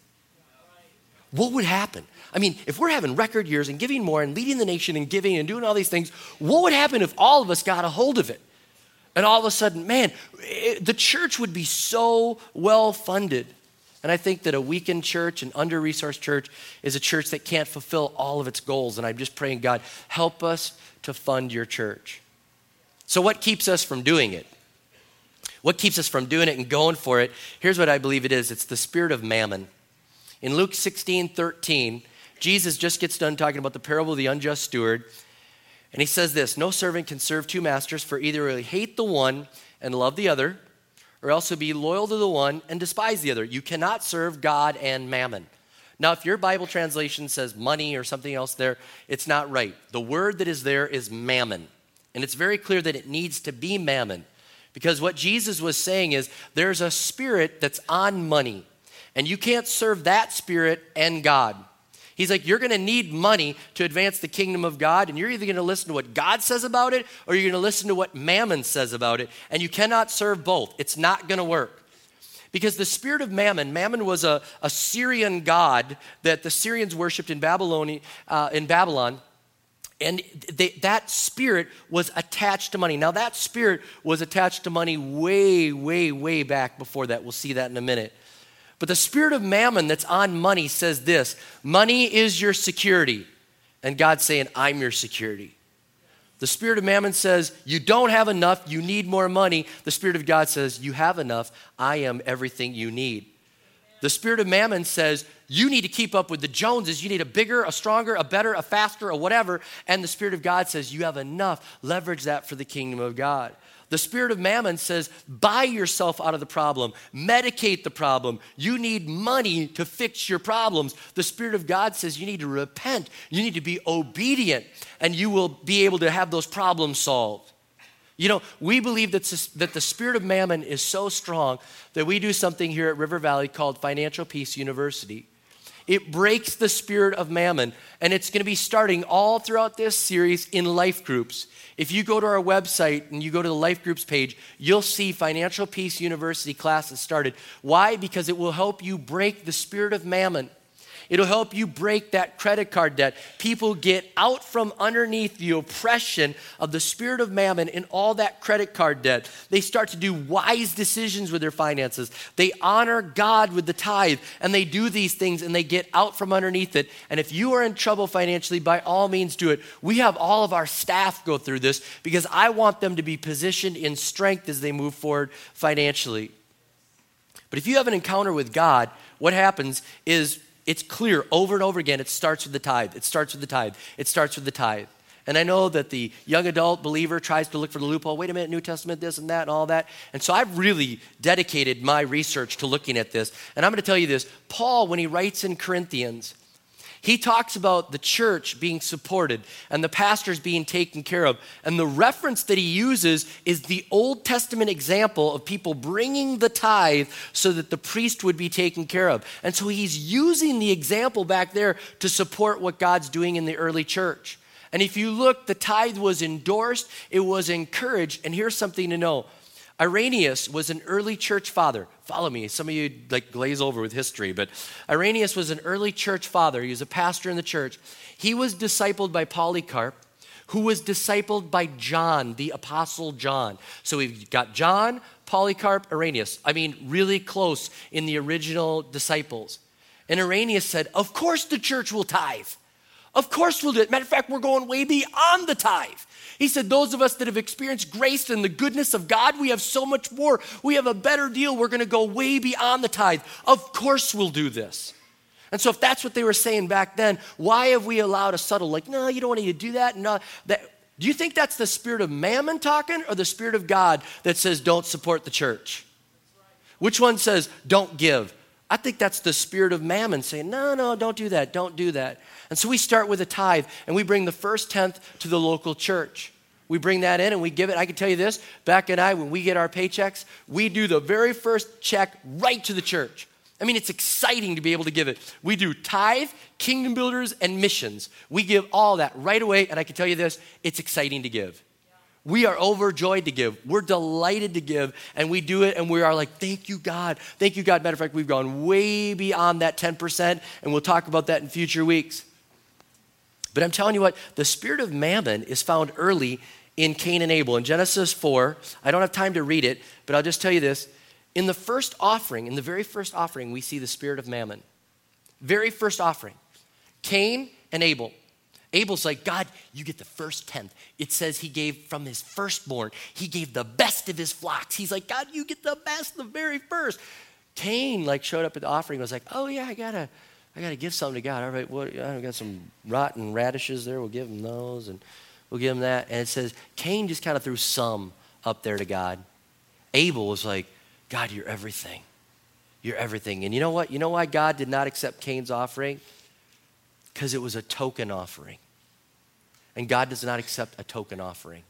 What 1.31 1.51
would 1.53 1.65
happen? 1.65 2.05
I 2.33 2.39
mean, 2.39 2.55
if 2.65 2.79
we're 2.79 2.89
having 2.89 3.15
record 3.15 3.47
years 3.47 3.69
and 3.69 3.77
giving 3.77 4.03
more 4.03 4.23
and 4.23 4.35
leading 4.35 4.57
the 4.57 4.65
nation 4.65 4.95
and 4.95 5.07
giving 5.07 5.37
and 5.37 5.47
doing 5.47 5.63
all 5.63 5.75
these 5.75 5.89
things, 5.89 6.09
what 6.39 6.63
would 6.63 6.73
happen 6.73 7.03
if 7.03 7.13
all 7.17 7.43
of 7.43 7.51
us 7.51 7.61
got 7.61 7.85
a 7.85 7.89
hold 7.89 8.17
of 8.17 8.29
it? 8.31 8.41
And 9.15 9.25
all 9.25 9.39
of 9.39 9.45
a 9.45 9.51
sudden, 9.51 9.87
man, 9.87 10.11
it, 10.39 10.85
the 10.85 10.93
church 10.93 11.39
would 11.39 11.53
be 11.53 11.63
so 11.63 12.39
well 12.53 12.93
funded. 12.93 13.47
And 14.01 14.11
I 14.11 14.17
think 14.17 14.43
that 14.43 14.53
a 14.53 14.61
weakened 14.61 15.03
church, 15.03 15.43
an 15.43 15.51
under 15.55 15.81
resourced 15.81 16.21
church, 16.21 16.49
is 16.83 16.95
a 16.95 16.99
church 16.99 17.31
that 17.31 17.43
can't 17.43 17.67
fulfill 17.67 18.13
all 18.15 18.39
of 18.39 18.47
its 18.47 18.59
goals. 18.61 18.97
And 18.97 19.05
I'm 19.05 19.17
just 19.17 19.35
praying, 19.35 19.59
God, 19.59 19.81
help 20.07 20.43
us 20.43 20.77
to 21.03 21.13
fund 21.13 21.51
your 21.51 21.65
church. 21.65 22.21
So, 23.05 23.21
what 23.21 23.41
keeps 23.41 23.67
us 23.67 23.83
from 23.83 24.03
doing 24.03 24.33
it? 24.33 24.45
What 25.61 25.77
keeps 25.77 25.99
us 25.99 26.07
from 26.07 26.27
doing 26.27 26.47
it 26.47 26.57
and 26.57 26.69
going 26.69 26.95
for 26.95 27.19
it? 27.19 27.31
Here's 27.59 27.77
what 27.77 27.89
I 27.89 27.97
believe 27.97 28.23
it 28.23 28.31
is 28.31 28.51
it's 28.51 28.65
the 28.65 28.77
spirit 28.77 29.11
of 29.11 29.23
mammon. 29.23 29.67
In 30.41 30.55
Luke 30.55 30.73
16 30.73 31.29
13, 31.29 32.03
Jesus 32.39 32.77
just 32.77 33.01
gets 33.01 33.17
done 33.17 33.35
talking 33.35 33.59
about 33.59 33.73
the 33.73 33.79
parable 33.79 34.13
of 34.13 34.17
the 34.17 34.27
unjust 34.27 34.63
steward. 34.63 35.03
And 35.91 36.01
he 36.01 36.05
says 36.05 36.33
this 36.33 36.57
No 36.57 36.71
servant 36.71 37.07
can 37.07 37.19
serve 37.19 37.47
two 37.47 37.61
masters, 37.61 38.03
for 38.03 38.19
either 38.19 38.49
he'll 38.49 38.63
hate 38.63 38.97
the 38.97 39.03
one 39.03 39.47
and 39.81 39.95
love 39.95 40.15
the 40.15 40.29
other, 40.29 40.59
or 41.21 41.31
else 41.31 41.49
he'll 41.49 41.57
be 41.57 41.73
loyal 41.73 42.07
to 42.07 42.15
the 42.15 42.29
one 42.29 42.61
and 42.69 42.79
despise 42.79 43.21
the 43.21 43.31
other. 43.31 43.43
You 43.43 43.61
cannot 43.61 44.03
serve 44.03 44.41
God 44.41 44.77
and 44.77 45.09
mammon. 45.09 45.47
Now, 46.01 46.13
if 46.13 46.25
your 46.25 46.37
Bible 46.37 46.65
translation 46.65 47.27
says 47.27 47.55
money 47.55 47.97
or 47.97 48.05
something 48.05 48.33
else 48.33 48.53
there, 48.53 48.77
it's 49.09 49.27
not 49.27 49.51
right. 49.51 49.75
The 49.91 49.99
word 49.99 50.37
that 50.37 50.47
is 50.47 50.63
there 50.63 50.87
is 50.87 51.11
mammon. 51.11 51.67
And 52.15 52.23
it's 52.23 52.35
very 52.35 52.57
clear 52.57 52.81
that 52.81 52.95
it 52.95 53.07
needs 53.07 53.41
to 53.41 53.51
be 53.51 53.77
mammon. 53.77 54.25
Because 54.73 55.01
what 55.01 55.15
Jesus 55.15 55.59
was 55.59 55.75
saying 55.75 56.13
is 56.13 56.29
there's 56.53 56.79
a 56.79 56.91
spirit 56.91 57.59
that's 57.59 57.81
on 57.89 58.29
money, 58.29 58.65
and 59.13 59.27
you 59.27 59.37
can't 59.37 59.67
serve 59.67 60.05
that 60.05 60.31
spirit 60.31 60.81
and 60.95 61.23
God. 61.23 61.55
He's 62.19 62.29
like, 62.29 62.45
you're 62.45 62.59
going 62.59 62.71
to 62.71 62.77
need 62.77 63.13
money 63.13 63.55
to 63.75 63.85
advance 63.85 64.19
the 64.19 64.27
kingdom 64.27 64.65
of 64.65 64.77
God, 64.77 65.07
and 65.07 65.17
you're 65.17 65.29
either 65.29 65.45
going 65.45 65.55
to 65.55 65.61
listen 65.61 65.87
to 65.87 65.93
what 65.93 66.13
God 66.13 66.41
says 66.41 66.65
about 66.65 66.91
it 66.91 67.05
or 67.25 67.33
you're 67.33 67.49
going 67.49 67.53
to 67.53 67.59
listen 67.59 67.87
to 67.87 67.95
what 67.95 68.13
mammon 68.13 68.65
says 68.65 68.91
about 68.91 69.21
it. 69.21 69.29
And 69.49 69.61
you 69.61 69.69
cannot 69.69 70.11
serve 70.11 70.43
both. 70.43 70.75
It's 70.77 70.97
not 70.97 71.29
going 71.29 71.37
to 71.37 71.45
work. 71.45 71.81
Because 72.51 72.75
the 72.75 72.83
spirit 72.83 73.21
of 73.21 73.31
Mammon, 73.31 73.71
Mammon 73.71 74.05
was 74.05 74.25
a, 74.25 74.41
a 74.61 74.69
Syrian 74.69 75.45
god 75.45 75.95
that 76.23 76.43
the 76.43 76.49
Syrians 76.49 76.93
worshipped 76.93 77.29
in, 77.29 77.39
Babylon, 77.39 78.01
uh, 78.27 78.49
in 78.51 78.65
Babylon. 78.65 79.21
And 80.01 80.21
they, 80.53 80.71
that 80.81 81.09
spirit 81.09 81.69
was 81.89 82.11
attached 82.17 82.73
to 82.73 82.77
money. 82.77 82.97
Now, 82.97 83.11
that 83.11 83.37
spirit 83.37 83.79
was 84.03 84.21
attached 84.21 84.65
to 84.65 84.69
money 84.69 84.97
way, 84.97 85.71
way, 85.71 86.11
way 86.11 86.43
back 86.43 86.77
before 86.77 87.07
that. 87.07 87.23
We'll 87.23 87.31
see 87.31 87.53
that 87.53 87.71
in 87.71 87.77
a 87.77 87.81
minute. 87.81 88.11
But 88.79 88.87
the 88.87 88.95
spirit 88.95 89.33
of 89.33 89.43
mammon 89.43 89.87
that's 89.87 90.05
on 90.05 90.39
money 90.39 90.67
says 90.67 91.03
this 91.03 91.35
money 91.63 92.13
is 92.13 92.41
your 92.41 92.53
security. 92.53 93.27
And 93.83 93.97
God's 93.97 94.23
saying, 94.25 94.47
I'm 94.55 94.79
your 94.79 94.91
security. 94.91 95.55
The 96.39 96.47
spirit 96.47 96.77
of 96.77 96.85
mammon 96.85 97.13
says, 97.13 97.51
You 97.65 97.79
don't 97.79 98.09
have 98.09 98.29
enough, 98.29 98.63
you 98.67 98.81
need 98.81 99.05
more 99.05 99.29
money. 99.29 99.65
The 99.83 99.91
spirit 99.91 100.15
of 100.15 100.25
God 100.25 100.49
says, 100.49 100.79
You 100.79 100.93
have 100.93 101.19
enough, 101.19 101.51
I 101.77 101.97
am 101.97 102.21
everything 102.25 102.73
you 102.73 102.91
need. 102.91 103.25
The 104.01 104.09
spirit 104.09 104.39
of 104.39 104.47
mammon 104.47 104.85
says, 104.85 105.25
You 105.47 105.69
need 105.69 105.81
to 105.81 105.89
keep 105.89 106.15
up 106.15 106.31
with 106.31 106.39
the 106.39 106.47
Joneses. 106.47 107.03
You 107.03 107.09
need 107.09 107.19
a 107.21 107.25
bigger, 107.25 107.63
a 107.63 107.71
stronger, 107.71 108.15
a 108.15 108.23
better, 108.23 108.53
a 108.53 108.61
faster, 108.61 109.09
a 109.09 109.17
whatever. 109.17 109.59
And 109.87 110.01
the 110.01 110.07
spirit 110.07 110.33
of 110.33 110.41
God 110.41 110.69
says, 110.69 110.93
You 110.93 111.03
have 111.03 111.17
enough. 111.17 111.77
Leverage 111.81 112.23
that 112.23 112.47
for 112.47 112.55
the 112.55 112.65
kingdom 112.65 113.01
of 113.01 113.17
God. 113.17 113.53
The 113.89 113.97
spirit 113.97 114.31
of 114.31 114.39
mammon 114.39 114.77
says, 114.77 115.09
buy 115.27 115.63
yourself 115.63 116.21
out 116.21 116.33
of 116.33 116.39
the 116.39 116.45
problem, 116.45 116.93
medicate 117.13 117.83
the 117.83 117.89
problem. 117.89 118.39
You 118.55 118.77
need 118.77 119.07
money 119.09 119.67
to 119.67 119.85
fix 119.85 120.29
your 120.29 120.39
problems. 120.39 120.93
The 121.15 121.23
spirit 121.23 121.55
of 121.55 121.65
God 121.65 121.95
says, 121.95 122.19
you 122.19 122.25
need 122.25 122.41
to 122.41 122.47
repent, 122.47 123.09
you 123.29 123.41
need 123.41 123.55
to 123.55 123.61
be 123.61 123.79
obedient, 123.87 124.65
and 124.99 125.15
you 125.15 125.29
will 125.29 125.49
be 125.49 125.85
able 125.85 125.99
to 125.99 126.11
have 126.11 126.29
those 126.29 126.45
problems 126.45 126.99
solved. 126.99 127.51
You 128.15 128.27
know, 128.27 128.41
we 128.59 128.81
believe 128.81 129.13
that, 129.13 129.23
that 129.55 129.73
the 129.73 129.79
spirit 129.79 130.17
of 130.17 130.23
mammon 130.23 130.61
is 130.63 130.81
so 130.81 131.07
strong 131.07 131.57
that 131.93 132.05
we 132.05 132.19
do 132.19 132.33
something 132.33 132.69
here 132.69 132.89
at 132.89 132.97
River 132.97 133.17
Valley 133.17 133.47
called 133.47 133.79
Financial 133.79 134.25
Peace 134.25 134.57
University. 134.57 135.28
It 135.89 136.11
breaks 136.11 136.53
the 136.53 136.69
spirit 136.69 137.15
of 137.15 137.31
mammon, 137.31 137.73
and 137.99 138.13
it's 138.13 138.29
going 138.29 138.41
to 138.41 138.45
be 138.45 138.53
starting 138.53 139.03
all 139.05 139.39
throughout 139.39 139.75
this 139.75 139.95
series 139.95 140.47
in 140.49 140.63
life 140.65 141.03
groups. 141.03 141.47
If 141.77 141.91
you 141.91 142.03
go 142.03 142.19
to 142.19 142.27
our 142.27 142.35
website 142.35 143.09
and 143.09 143.23
you 143.23 143.31
go 143.31 143.41
to 143.41 143.49
the 143.49 143.55
life 143.55 143.83
groups 143.83 144.05
page, 144.05 144.37
you'll 144.59 144.83
see 144.83 145.11
Financial 145.11 145.65
Peace 145.65 145.99
University 145.99 146.53
classes 146.53 146.99
started. 146.99 147.33
Why? 147.63 147.95
Because 147.95 148.29
it 148.29 148.37
will 148.37 148.51
help 148.51 148.83
you 148.83 148.99
break 148.99 149.45
the 149.45 149.51
spirit 149.51 149.91
of 149.91 150.05
mammon. 150.05 150.51
It'll 151.09 151.25
help 151.25 151.55
you 151.55 151.65
break 151.65 152.11
that 152.11 152.37
credit 152.37 152.69
card 152.69 152.95
debt. 152.95 153.15
People 153.39 153.73
get 153.73 154.05
out 154.15 154.43
from 154.43 154.71
underneath 154.79 155.39
the 155.39 155.51
oppression 155.51 156.35
of 156.59 156.71
the 156.71 156.79
spirit 156.79 157.19
of 157.19 157.31
mammon 157.31 157.67
and 157.67 157.85
all 157.89 158.13
that 158.15 158.41
credit 158.41 158.75
card 158.75 159.01
debt. 159.01 159.29
They 159.49 159.61
start 159.61 159.89
to 159.89 159.97
do 159.97 160.13
wise 160.13 160.75
decisions 160.75 161.31
with 161.31 161.41
their 161.41 161.49
finances. 161.49 162.11
They 162.35 162.51
honor 162.61 163.01
God 163.01 163.53
with 163.53 163.65
the 163.65 163.73
tithe 163.73 164.19
and 164.39 164.53
they 164.53 164.65
do 164.65 164.89
these 164.89 165.15
things 165.15 165.41
and 165.41 165.53
they 165.53 165.63
get 165.63 165.89
out 165.95 166.15
from 166.15 166.31
underneath 166.31 166.75
it. 166.75 166.89
And 167.09 167.19
if 167.19 167.33
you 167.33 167.53
are 167.53 167.63
in 167.63 167.73
trouble 167.73 168.05
financially, 168.05 168.59
by 168.59 168.79
all 168.81 169.07
means 169.07 169.35
do 169.35 169.49
it. 169.49 169.61
We 169.81 169.97
have 169.97 170.15
all 170.15 170.43
of 170.43 170.53
our 170.53 170.67
staff 170.67 171.25
go 171.25 171.39
through 171.39 171.61
this 171.61 171.83
because 172.03 172.27
I 172.29 172.49
want 172.49 172.81
them 172.81 172.97
to 172.97 173.01
be 173.01 173.17
positioned 173.17 173.77
in 173.77 173.95
strength 173.95 174.47
as 174.47 174.61
they 174.61 174.71
move 174.71 174.93
forward 174.93 175.31
financially. 175.55 176.29
But 177.49 177.57
if 177.57 177.65
you 177.65 177.77
have 177.77 177.87
an 177.87 177.95
encounter 177.95 178.31
with 178.31 178.53
God, 178.53 178.91
what 179.17 179.33
happens 179.33 179.81
is 180.05 180.39
it's 180.69 180.83
clear 180.83 181.25
over 181.31 181.55
and 181.55 181.63
over 181.63 181.79
again. 181.79 181.99
It 181.99 182.07
starts 182.07 182.43
with 182.43 182.53
the 182.53 182.59
tithe. 182.59 182.95
It 182.95 183.03
starts 183.03 183.33
with 183.33 183.41
the 183.41 183.47
tithe. 183.47 183.73
It 183.97 184.07
starts 184.07 184.35
with 184.35 184.45
the 184.45 184.51
tithe. 184.51 184.85
And 185.25 185.35
I 185.35 185.41
know 185.41 185.67
that 185.67 185.89
the 185.89 186.11
young 186.27 186.45
adult 186.45 186.83
believer 186.83 187.19
tries 187.19 187.47
to 187.47 187.57
look 187.57 187.71
for 187.71 187.79
the 187.79 187.85
loophole. 187.85 188.15
Wait 188.17 188.29
a 188.29 188.35
minute, 188.35 188.51
New 188.51 188.61
Testament, 188.61 189.01
this 189.01 189.17
and 189.17 189.31
that, 189.31 189.41
and 189.41 189.49
all 189.49 189.65
that. 189.65 189.87
And 190.13 190.21
so 190.21 190.31
I've 190.31 190.59
really 190.59 190.99
dedicated 191.19 191.81
my 191.81 192.01
research 192.01 192.57
to 192.57 192.67
looking 192.67 192.99
at 192.99 193.11
this. 193.11 193.31
And 193.55 193.65
I'm 193.65 193.71
going 193.71 193.77
to 193.77 193.85
tell 193.85 193.97
you 193.97 194.05
this 194.05 194.29
Paul, 194.47 194.87
when 194.87 194.99
he 194.99 195.07
writes 195.07 195.43
in 195.43 195.55
Corinthians, 195.55 196.35
he 197.01 197.17
talks 197.17 197.55
about 197.55 197.91
the 197.91 197.97
church 197.97 198.59
being 198.59 198.81
supported 198.81 199.41
and 199.69 199.83
the 199.83 199.89
pastors 199.89 200.39
being 200.39 200.65
taken 200.65 201.03
care 201.03 201.25
of. 201.25 201.37
And 201.63 201.79
the 201.79 201.87
reference 201.87 202.43
that 202.43 202.57
he 202.57 202.63
uses 202.63 203.25
is 203.45 203.63
the 203.63 203.85
Old 203.89 204.25
Testament 204.25 204.69
example 204.69 205.33
of 205.33 205.45
people 205.45 205.73
bringing 205.73 206.39
the 206.39 206.49
tithe 206.49 207.07
so 207.31 207.51
that 207.53 207.69
the 207.69 207.77
priest 207.77 208.23
would 208.23 208.37
be 208.37 208.49
taken 208.49 208.85
care 208.85 209.09
of. 209.09 209.25
And 209.43 209.55
so 209.55 209.69
he's 209.69 210.11
using 210.11 210.59
the 210.59 210.71
example 210.71 211.23
back 211.23 211.53
there 211.53 211.77
to 211.99 212.09
support 212.09 212.59
what 212.59 212.79
God's 212.79 213.09
doing 213.09 213.37
in 213.37 213.45
the 213.45 213.55
early 213.55 213.83
church. 213.83 214.37
And 214.71 214.81
if 214.81 214.97
you 214.97 215.11
look, 215.11 215.47
the 215.47 215.55
tithe 215.55 215.97
was 215.97 216.21
endorsed, 216.21 216.89
it 217.09 217.21
was 217.21 217.49
encouraged. 217.49 218.25
And 218.25 218.35
here's 218.35 218.55
something 218.55 218.89
to 218.89 218.97
know 218.97 219.25
Irenaeus 219.81 220.49
was 220.49 220.69
an 220.69 220.81
early 220.85 221.15
church 221.15 221.51
father. 221.51 221.87
Follow 222.03 222.29
me. 222.29 222.47
Some 222.49 222.67
of 222.67 222.75
you 222.75 222.91
like 223.09 223.31
glaze 223.31 223.61
over 223.61 223.79
with 223.79 223.93
history, 223.93 224.33
but 224.33 224.49
Irenaeus 224.89 225.35
was 225.35 225.49
an 225.51 225.61
early 225.63 225.91
church 225.93 226.27
father. 226.27 226.61
He 226.61 226.69
was 226.69 226.81
a 226.81 226.85
pastor 226.85 227.29
in 227.29 227.37
the 227.37 227.43
church. 227.43 227.79
He 228.17 228.33
was 228.33 228.55
discipled 228.55 229.13
by 229.13 229.23
Polycarp, 229.23 229.95
who 230.47 230.61
was 230.61 230.81
discipled 230.81 231.49
by 231.49 231.67
John, 231.67 232.33
the 232.33 232.49
apostle 232.49 233.13
John. 233.13 233.57
So 233.83 233.97
we've 233.97 234.29
got 234.29 234.53
John, 234.53 234.99
Polycarp, 235.25 235.87
Irenaeus. 235.91 236.39
I 236.43 236.51
mean, 236.51 236.75
really 236.85 237.19
close 237.19 237.69
in 237.91 238.05
the 238.05 238.17
original 238.17 238.81
disciples. 238.81 239.59
And 240.09 240.19
Irenaeus 240.19 240.65
said, 240.65 240.87
Of 240.93 241.13
course 241.13 241.45
the 241.45 241.59
church 241.59 241.93
will 241.93 242.03
tithe. 242.03 242.47
Of 243.15 243.29
course 243.29 243.63
we'll 243.63 243.73
do 243.73 243.81
it. 243.81 243.89
Matter 243.89 244.03
of 244.03 244.09
fact, 244.09 244.29
we're 244.29 244.39
going 244.39 244.67
way 244.67 244.83
beyond 244.83 245.47
the 245.47 245.55
tithe. 245.55 245.89
He 246.37 246.47
said, 246.47 246.69
Those 246.69 246.93
of 246.93 247.01
us 247.01 247.15
that 247.15 247.27
have 247.27 247.37
experienced 247.37 247.91
grace 247.91 248.29
and 248.29 248.43
the 248.43 248.49
goodness 248.49 248.93
of 248.93 249.07
God, 249.07 249.39
we 249.39 249.49
have 249.49 249.61
so 249.61 249.85
much 249.85 250.11
more. 250.11 250.39
We 250.63 250.75
have 250.75 250.87
a 250.87 250.93
better 250.93 251.29
deal. 251.29 251.57
We're 251.57 251.67
going 251.67 251.79
to 251.79 251.85
go 251.85 252.03
way 252.03 252.39
beyond 252.39 252.83
the 252.83 252.87
tithe. 252.87 253.21
Of 253.45 253.73
course, 253.73 254.13
we'll 254.13 254.29
do 254.29 254.49
this. 254.49 254.93
And 255.51 255.59
so, 255.59 255.71
if 255.71 255.79
that's 255.79 256.03
what 256.03 256.13
they 256.13 256.23
were 256.23 256.33
saying 256.33 256.67
back 256.67 256.95
then, 256.95 257.17
why 257.37 257.67
have 257.67 257.85
we 257.85 257.99
allowed 257.99 258.35
a 258.35 258.37
subtle, 258.37 258.69
like, 258.69 258.87
no, 258.87 259.07
you 259.07 259.19
don't 259.19 259.29
want 259.29 259.41
to 259.41 259.53
do 259.53 259.71
that? 259.73 259.97
No, 259.97 260.19
that. 260.45 260.61
Do 260.99 261.07
you 261.07 261.13
think 261.13 261.33
that's 261.33 261.55
the 261.55 261.65
spirit 261.65 262.01
of 262.01 262.11
mammon 262.11 262.59
talking 262.59 263.03
or 263.07 263.15
the 263.15 263.23
spirit 263.23 263.55
of 263.55 263.67
God 263.67 264.01
that 264.23 264.35
says, 264.35 264.59
don't 264.59 264.85
support 264.85 265.23
the 265.23 265.31
church? 265.31 265.85
Which 266.77 266.99
one 266.99 267.17
says, 267.17 267.49
don't 267.65 267.95
give? 267.95 268.33
I 268.69 268.77
think 268.77 268.99
that's 268.99 269.21
the 269.21 269.33
spirit 269.33 269.73
of 269.73 269.81
mammon 269.81 270.21
saying, 270.21 270.49
no, 270.49 270.75
no, 270.75 270.95
don't 270.95 271.17
do 271.17 271.29
that, 271.29 271.51
don't 271.53 271.75
do 271.75 271.91
that. 271.93 272.19
And 272.49 272.57
so 272.57 272.69
we 272.69 272.77
start 272.77 273.07
with 273.07 273.19
a 273.19 273.25
tithe 273.25 273.65
and 273.87 273.95
we 273.95 274.03
bring 274.03 274.25
the 274.25 274.31
first 274.31 274.69
tenth 274.69 274.99
to 275.19 275.27
the 275.27 275.39
local 275.39 275.73
church. 275.73 276.31
We 276.67 276.77
bring 276.77 277.01
that 277.01 277.19
in 277.19 277.33
and 277.33 277.41
we 277.41 277.49
give 277.49 277.71
it. 277.71 277.77
I 277.77 277.87
can 277.87 277.95
tell 277.95 278.09
you 278.09 278.15
this 278.15 278.39
back 278.65 278.91
in 278.91 278.99
I, 278.99 279.15
when 279.15 279.31
we 279.31 279.41
get 279.41 279.57
our 279.57 279.67
paychecks, 279.67 280.25
we 280.47 280.69
do 280.69 280.87
the 280.87 280.99
very 280.99 281.33
first 281.33 281.81
check 281.81 282.17
right 282.23 282.63
to 282.65 282.73
the 282.73 282.81
church. 282.81 283.27
I 283.59 283.65
mean, 283.65 283.75
it's 283.75 283.89
exciting 283.89 284.55
to 284.55 284.61
be 284.61 284.71
able 284.71 284.85
to 284.85 284.91
give 284.91 285.07
it. 285.07 285.17
We 285.43 285.55
do 285.55 285.73
tithe, 285.73 286.29
kingdom 286.59 286.93
builders, 286.93 287.33
and 287.41 287.59
missions. 287.59 288.09
We 288.29 288.43
give 288.43 288.65
all 288.71 288.97
that 288.97 289.11
right 289.15 289.41
away. 289.41 289.67
And 289.67 289.79
I 289.79 289.83
can 289.83 289.95
tell 289.95 290.07
you 290.07 290.15
this 290.15 290.39
it's 290.63 290.79
exciting 290.79 291.23
to 291.23 291.29
give. 291.29 291.61
We 292.29 292.45
are 292.45 292.57
overjoyed 292.57 293.25
to 293.25 293.31
give. 293.31 293.57
We're 293.65 293.81
delighted 293.81 294.53
to 294.53 294.61
give, 294.61 294.93
and 295.15 295.29
we 295.29 295.41
do 295.41 295.63
it, 295.63 295.77
and 295.77 295.89
we 295.89 296.03
are 296.03 296.13
like, 296.13 296.37
thank 296.37 296.69
you, 296.69 296.77
God. 296.77 297.17
Thank 297.39 297.57
you, 297.57 297.63
God. 297.63 297.83
Matter 297.83 297.95
of 297.95 297.99
fact, 297.99 298.13
we've 298.13 298.27
gone 298.27 298.65
way 298.65 299.15
beyond 299.15 299.61
that 299.61 299.77
10%, 299.77 300.39
and 300.61 300.71
we'll 300.71 300.81
talk 300.81 301.07
about 301.07 301.27
that 301.27 301.41
in 301.41 301.49
future 301.49 301.83
weeks. 301.83 302.23
But 303.53 303.63
I'm 303.63 303.71
telling 303.71 303.95
you 303.95 304.01
what, 304.01 304.15
the 304.35 304.45
spirit 304.45 304.79
of 304.79 304.93
mammon 304.93 305.41
is 305.43 305.63
found 305.63 305.91
early 305.97 306.39
in 306.77 306.93
Cain 306.93 307.23
and 307.23 307.31
Abel. 307.31 307.57
In 307.57 307.63
Genesis 307.63 308.13
4, 308.13 308.57
I 308.83 308.91
don't 308.91 309.01
have 309.01 309.11
time 309.11 309.33
to 309.33 309.43
read 309.43 309.65
it, 309.65 309.81
but 310.05 310.15
I'll 310.15 310.21
just 310.21 310.41
tell 310.41 310.51
you 310.51 310.59
this. 310.59 310.87
In 311.33 311.47
the 311.47 311.53
first 311.53 311.95
offering, 311.99 312.47
in 312.47 312.55
the 312.55 312.61
very 312.61 312.83
first 312.83 313.15
offering, 313.15 313.51
we 313.51 313.61
see 313.61 313.79
the 313.79 313.87
spirit 313.87 314.19
of 314.19 314.27
mammon. 314.27 314.61
Very 315.41 315.71
first 315.71 315.99
offering. 315.99 316.35
Cain 317.01 317.49
and 317.71 317.81
Abel. 317.81 318.11
Abel's 318.71 319.03
like, 319.03 319.23
God, 319.23 319.47
you 319.73 319.83
get 319.83 319.97
the 319.97 320.05
first 320.05 320.47
tenth. 320.47 320.73
It 320.97 321.11
says 321.11 321.39
he 321.39 321.49
gave 321.49 321.77
from 321.87 322.05
his 322.05 322.21
firstborn, 322.21 322.91
he 323.13 323.27
gave 323.27 323.53
the 323.53 323.63
best 323.63 324.09
of 324.09 324.17
his 324.17 324.31
flocks. 324.31 324.75
He's 324.75 324.91
like, 324.91 325.07
God, 325.07 325.27
you 325.33 325.45
get 325.45 325.63
the 325.63 325.77
best, 325.85 326.17
the 326.17 326.23
very 326.23 326.59
first. 326.59 326.99
Cain 327.55 328.05
like 328.05 328.23
showed 328.23 328.45
up 328.45 328.55
at 328.55 328.61
the 328.61 328.67
offering, 328.67 328.99
was 328.99 329.11
like, 329.11 329.23
oh 329.31 329.47
yeah, 329.47 329.65
I 329.65 329.73
gotta, 329.73 330.07
I 330.55 330.61
got 330.61 330.69
to 330.69 330.75
give 330.75 330.93
something 330.93 331.15
to 331.15 331.21
God. 331.21 331.43
All 331.43 331.51
right, 331.51 331.69
what, 331.69 331.97
I 331.97 332.21
got 332.21 332.35
some 332.35 332.61
rotten 332.87 333.33
radishes 333.33 333.85
there. 333.85 333.99
We'll 333.99 334.09
give 334.09 334.27
him 334.27 334.41
those 334.41 334.87
and 334.87 335.03
we'll 335.49 335.59
give 335.59 335.75
him 335.75 335.81
that. 335.81 336.07
And 336.09 336.21
it 336.21 336.27
says 336.27 336.53
Cain 336.75 337.07
just 337.07 337.23
kind 337.23 337.35
of 337.35 337.43
threw 337.43 337.55
some 337.55 338.13
up 338.45 338.63
there 338.63 338.77
to 338.77 338.85
God. 338.85 339.19
Abel 339.93 340.27
was 340.27 340.45
like, 340.45 340.67
God, 341.09 341.31
you're 341.31 341.47
everything. 341.47 342.01
You're 342.81 342.97
everything. 342.97 343.43
And 343.43 343.53
you 343.53 343.59
know 343.59 343.71
what? 343.71 343.91
You 343.91 343.99
know 343.99 344.09
why 344.09 344.25
God 344.25 344.57
did 344.57 344.69
not 344.69 344.87
accept 344.87 345.19
Cain's 345.21 345.51
offering? 345.51 345.99
Because 347.19 347.33
it 347.33 347.41
was 347.41 347.57
a 347.57 347.61
token 347.61 348.11
offering. 348.11 348.59
And 349.75 349.89
God 349.89 350.07
does 350.07 350.23
not 350.23 350.39
accept 350.39 350.79
a 350.79 350.85
token 350.85 351.19
offering. 351.19 351.63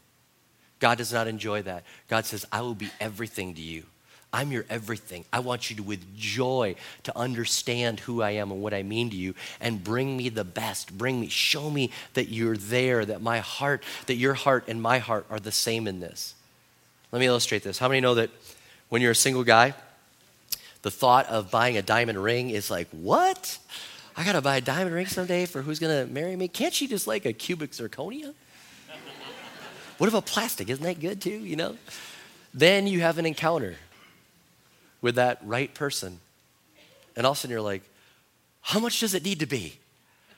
God 0.77 0.99
does 0.99 1.11
not 1.11 1.27
enjoy 1.27 1.63
that. 1.63 1.85
God 2.07 2.27
says, 2.27 2.45
I 2.51 2.61
will 2.61 2.75
be 2.75 2.91
everything 2.99 3.55
to 3.55 3.61
you. 3.61 3.85
I'm 4.31 4.51
your 4.51 4.65
everything. 4.69 5.25
I 5.33 5.39
want 5.39 5.71
you 5.71 5.75
to, 5.77 5.81
with 5.81 6.15
joy, 6.15 6.75
to 7.01 7.17
understand 7.17 8.01
who 8.01 8.21
I 8.21 8.29
am 8.29 8.51
and 8.51 8.61
what 8.61 8.75
I 8.75 8.83
mean 8.83 9.09
to 9.09 9.15
you 9.15 9.33
and 9.59 9.83
bring 9.83 10.15
me 10.15 10.29
the 10.29 10.43
best. 10.43 10.95
Bring 10.95 11.19
me, 11.19 11.29
show 11.29 11.71
me 11.71 11.89
that 12.13 12.29
you're 12.29 12.55
there, 12.55 13.03
that 13.03 13.23
my 13.23 13.39
heart, 13.39 13.83
that 14.05 14.17
your 14.17 14.35
heart 14.35 14.65
and 14.67 14.79
my 14.79 14.99
heart 14.99 15.25
are 15.31 15.39
the 15.39 15.51
same 15.51 15.87
in 15.87 15.99
this. 15.99 16.35
Let 17.11 17.21
me 17.21 17.25
illustrate 17.25 17.63
this. 17.63 17.79
How 17.79 17.87
many 17.87 18.01
know 18.01 18.13
that 18.13 18.29
when 18.89 19.01
you're 19.01 19.13
a 19.13 19.15
single 19.15 19.43
guy, 19.43 19.73
the 20.83 20.91
thought 20.91 21.25
of 21.25 21.49
buying 21.49 21.75
a 21.75 21.81
diamond 21.81 22.21
ring 22.21 22.51
is 22.51 22.69
like, 22.69 22.87
what? 22.91 23.57
I 24.19 24.25
gotta 24.25 24.41
buy 24.41 24.57
a 24.57 24.61
diamond 24.61 24.93
ring 24.93 25.05
someday 25.05 25.45
for 25.45 25.61
who's 25.61 25.79
gonna 25.79 26.05
marry 26.05 26.35
me? 26.35 26.49
Can't 26.49 26.73
she 26.73 26.87
just 26.87 27.07
like 27.07 27.25
a 27.25 27.31
cubic 27.31 27.71
zirconia? 27.71 28.33
what 29.97 30.09
about 30.09 30.25
plastic? 30.25 30.69
Isn't 30.69 30.83
that 30.83 30.99
good 30.99 31.21
too, 31.21 31.29
you 31.29 31.55
know? 31.55 31.77
Then 32.53 32.85
you 32.85 32.99
have 32.99 33.17
an 33.17 33.25
encounter 33.25 33.77
with 35.01 35.15
that 35.15 35.39
right 35.45 35.73
person. 35.73 36.19
And 37.15 37.25
all 37.25 37.31
of 37.31 37.37
a 37.37 37.39
sudden 37.39 37.53
you're 37.53 37.61
like, 37.61 37.81
how 38.59 38.81
much 38.81 38.99
does 38.99 39.13
it 39.13 39.23
need 39.23 39.39
to 39.39 39.45
be? 39.45 39.79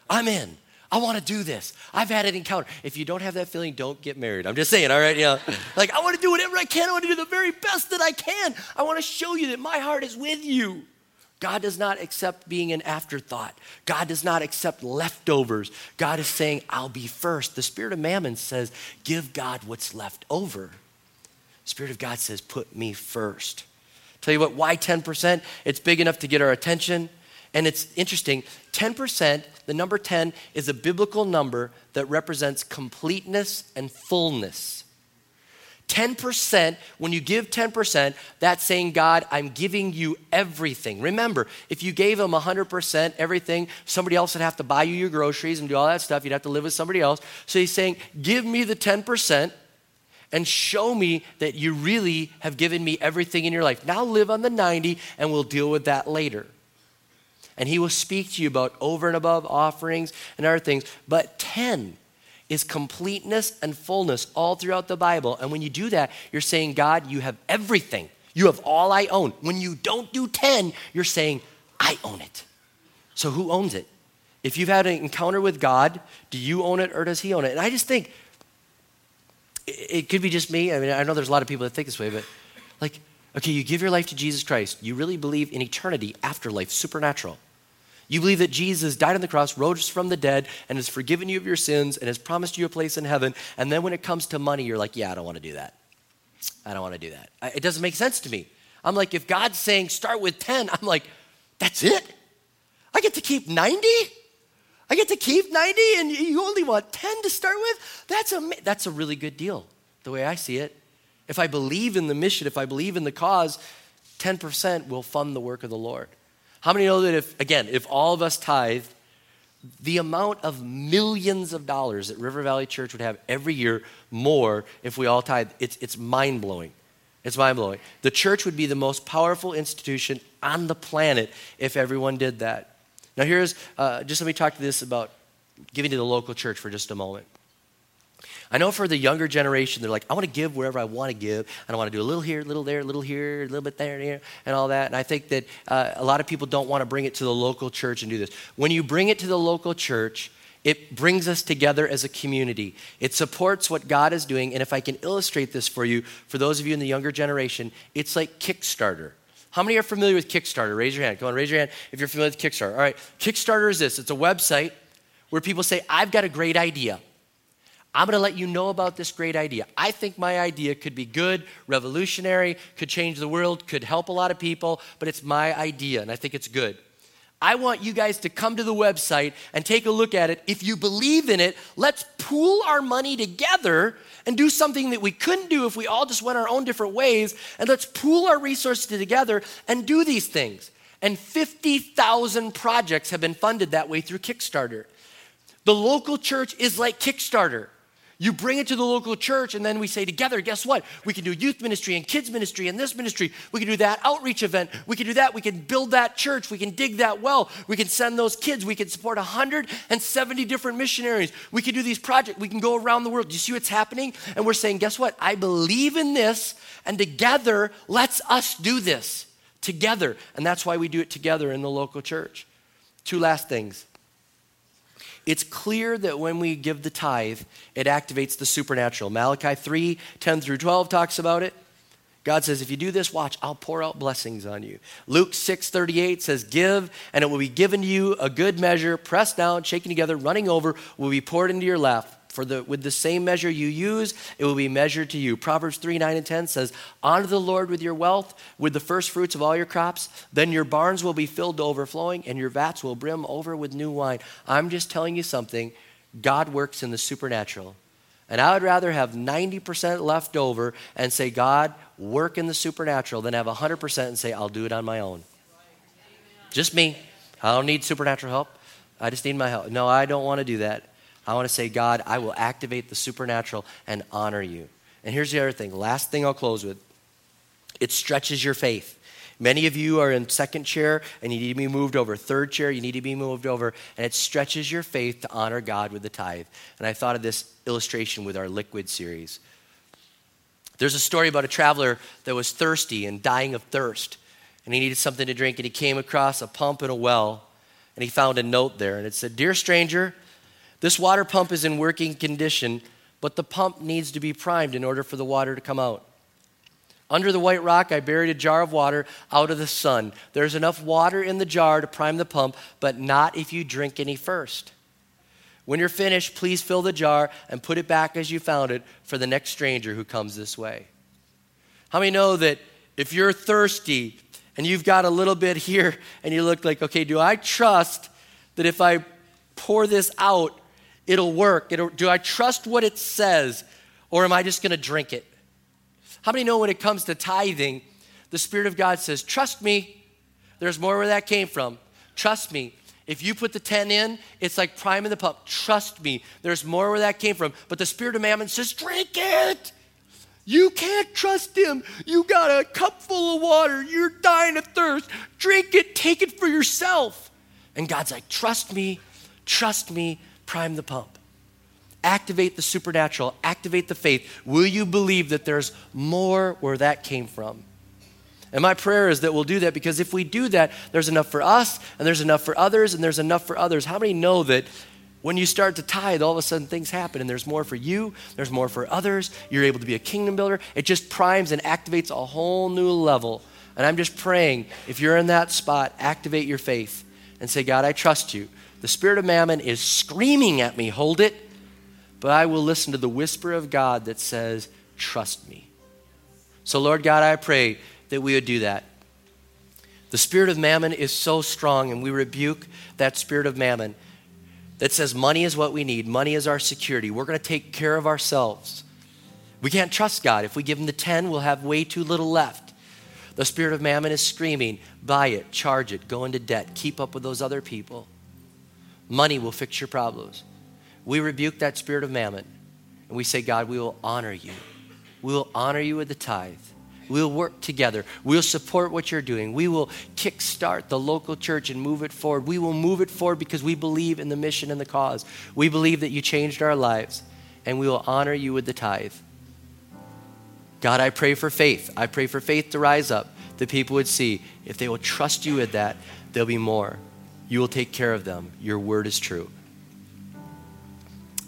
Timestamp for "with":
10.16-10.46, 46.64-46.72, 55.70-55.86, 75.40-75.62, 100.20-100.40, 107.62-108.06, 160.16-160.28, 162.30-162.38, 242.64-242.82, 247.70-247.82, 248.58-248.72, 253.56-253.74, 276.66-276.78, 285.94-286.02, 288.26-288.36, 417.14-417.24, 425.98-426.08, 438.54-438.66, 445.56-445.74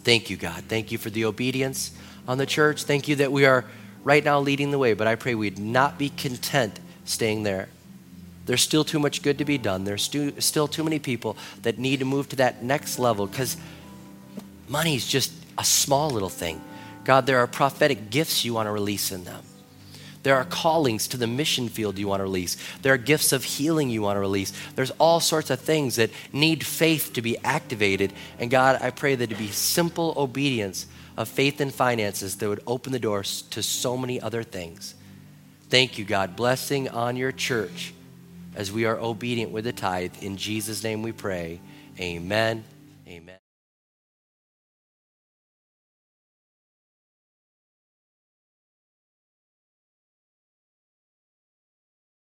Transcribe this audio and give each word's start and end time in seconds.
Thank 0.03 0.29
you, 0.29 0.35
God. 0.35 0.65
Thank 0.67 0.91
you 0.91 0.97
for 0.97 1.09
the 1.09 1.23
obedience 1.23 1.91
on 2.27 2.37
the 2.37 2.45
church. 2.45 2.83
Thank 2.83 3.07
you 3.07 3.15
that 3.15 3.31
we 3.31 3.45
are 3.45 3.63
right 4.03 4.21
now 4.21 4.41
leading 4.41 4.71
the 4.71 4.77
way, 4.77 4.95
but 4.95 5.07
I 5.07 5.15
pray 5.15 5.33
we'd 5.33 5.57
not 5.57 5.97
be 5.97 6.09
content 6.09 6.77
staying 7.05 7.43
there. 7.43 7.69
There's 8.45 8.61
still 8.61 8.83
too 8.83 8.99
much 8.99 9.21
good 9.21 9.37
to 9.37 9.45
be 9.45 9.57
done. 9.57 9.85
There's 9.85 10.03
stu- 10.03 10.41
still 10.41 10.67
too 10.67 10.83
many 10.83 10.99
people 10.99 11.37
that 11.61 11.79
need 11.79 11.99
to 11.99 12.05
move 12.05 12.27
to 12.29 12.35
that 12.35 12.61
next 12.61 12.99
level 12.99 13.25
because 13.25 13.55
money's 14.67 15.07
just 15.07 15.31
a 15.57 15.63
small 15.63 16.09
little 16.09 16.27
thing. 16.27 16.61
God, 17.05 17.27
there 17.27 17.37
are 17.37 17.47
prophetic 17.47 18.09
gifts 18.09 18.43
you 18.43 18.53
want 18.53 18.67
to 18.67 18.71
release 18.71 19.13
in 19.13 19.23
them. 19.23 19.41
There 20.23 20.35
are 20.37 20.45
callings 20.45 21.07
to 21.09 21.17
the 21.17 21.27
mission 21.27 21.67
field 21.67 21.97
you 21.99 22.07
want 22.07 22.21
to 22.21 22.23
release. 22.23 22.57
There 22.81 22.93
are 22.93 22.97
gifts 22.97 23.33
of 23.33 23.43
healing 23.43 23.89
you 23.89 24.01
want 24.01 24.15
to 24.15 24.21
release. 24.21 24.53
There's 24.75 24.91
all 24.91 25.19
sorts 25.19 25.49
of 25.49 25.59
things 25.59 25.97
that 25.97 26.11
need 26.31 26.65
faith 26.65 27.11
to 27.13 27.21
be 27.21 27.37
activated. 27.39 28.13
And 28.39 28.49
God, 28.49 28.81
I 28.81 28.89
pray 28.89 29.15
that 29.15 29.31
it 29.31 29.37
be 29.37 29.49
simple 29.49 30.13
obedience 30.15 30.87
of 31.17 31.27
faith 31.27 31.59
and 31.59 31.73
finances 31.73 32.37
that 32.37 32.47
would 32.47 32.63
open 32.65 32.93
the 32.93 32.99
doors 32.99 33.43
to 33.51 33.61
so 33.61 33.97
many 33.97 34.19
other 34.19 34.43
things. 34.43 34.95
Thank 35.69 35.97
you, 35.97 36.05
God. 36.05 36.35
Blessing 36.35 36.87
on 36.89 37.17
your 37.17 37.31
church 37.31 37.93
as 38.55 38.71
we 38.71 38.85
are 38.85 38.97
obedient 38.97 39.51
with 39.51 39.65
the 39.65 39.73
tithe. 39.73 40.13
In 40.21 40.37
Jesus' 40.37 40.83
name 40.83 41.01
we 41.01 41.11
pray. 41.11 41.59
Amen. 41.99 42.63
Amen. 43.07 43.42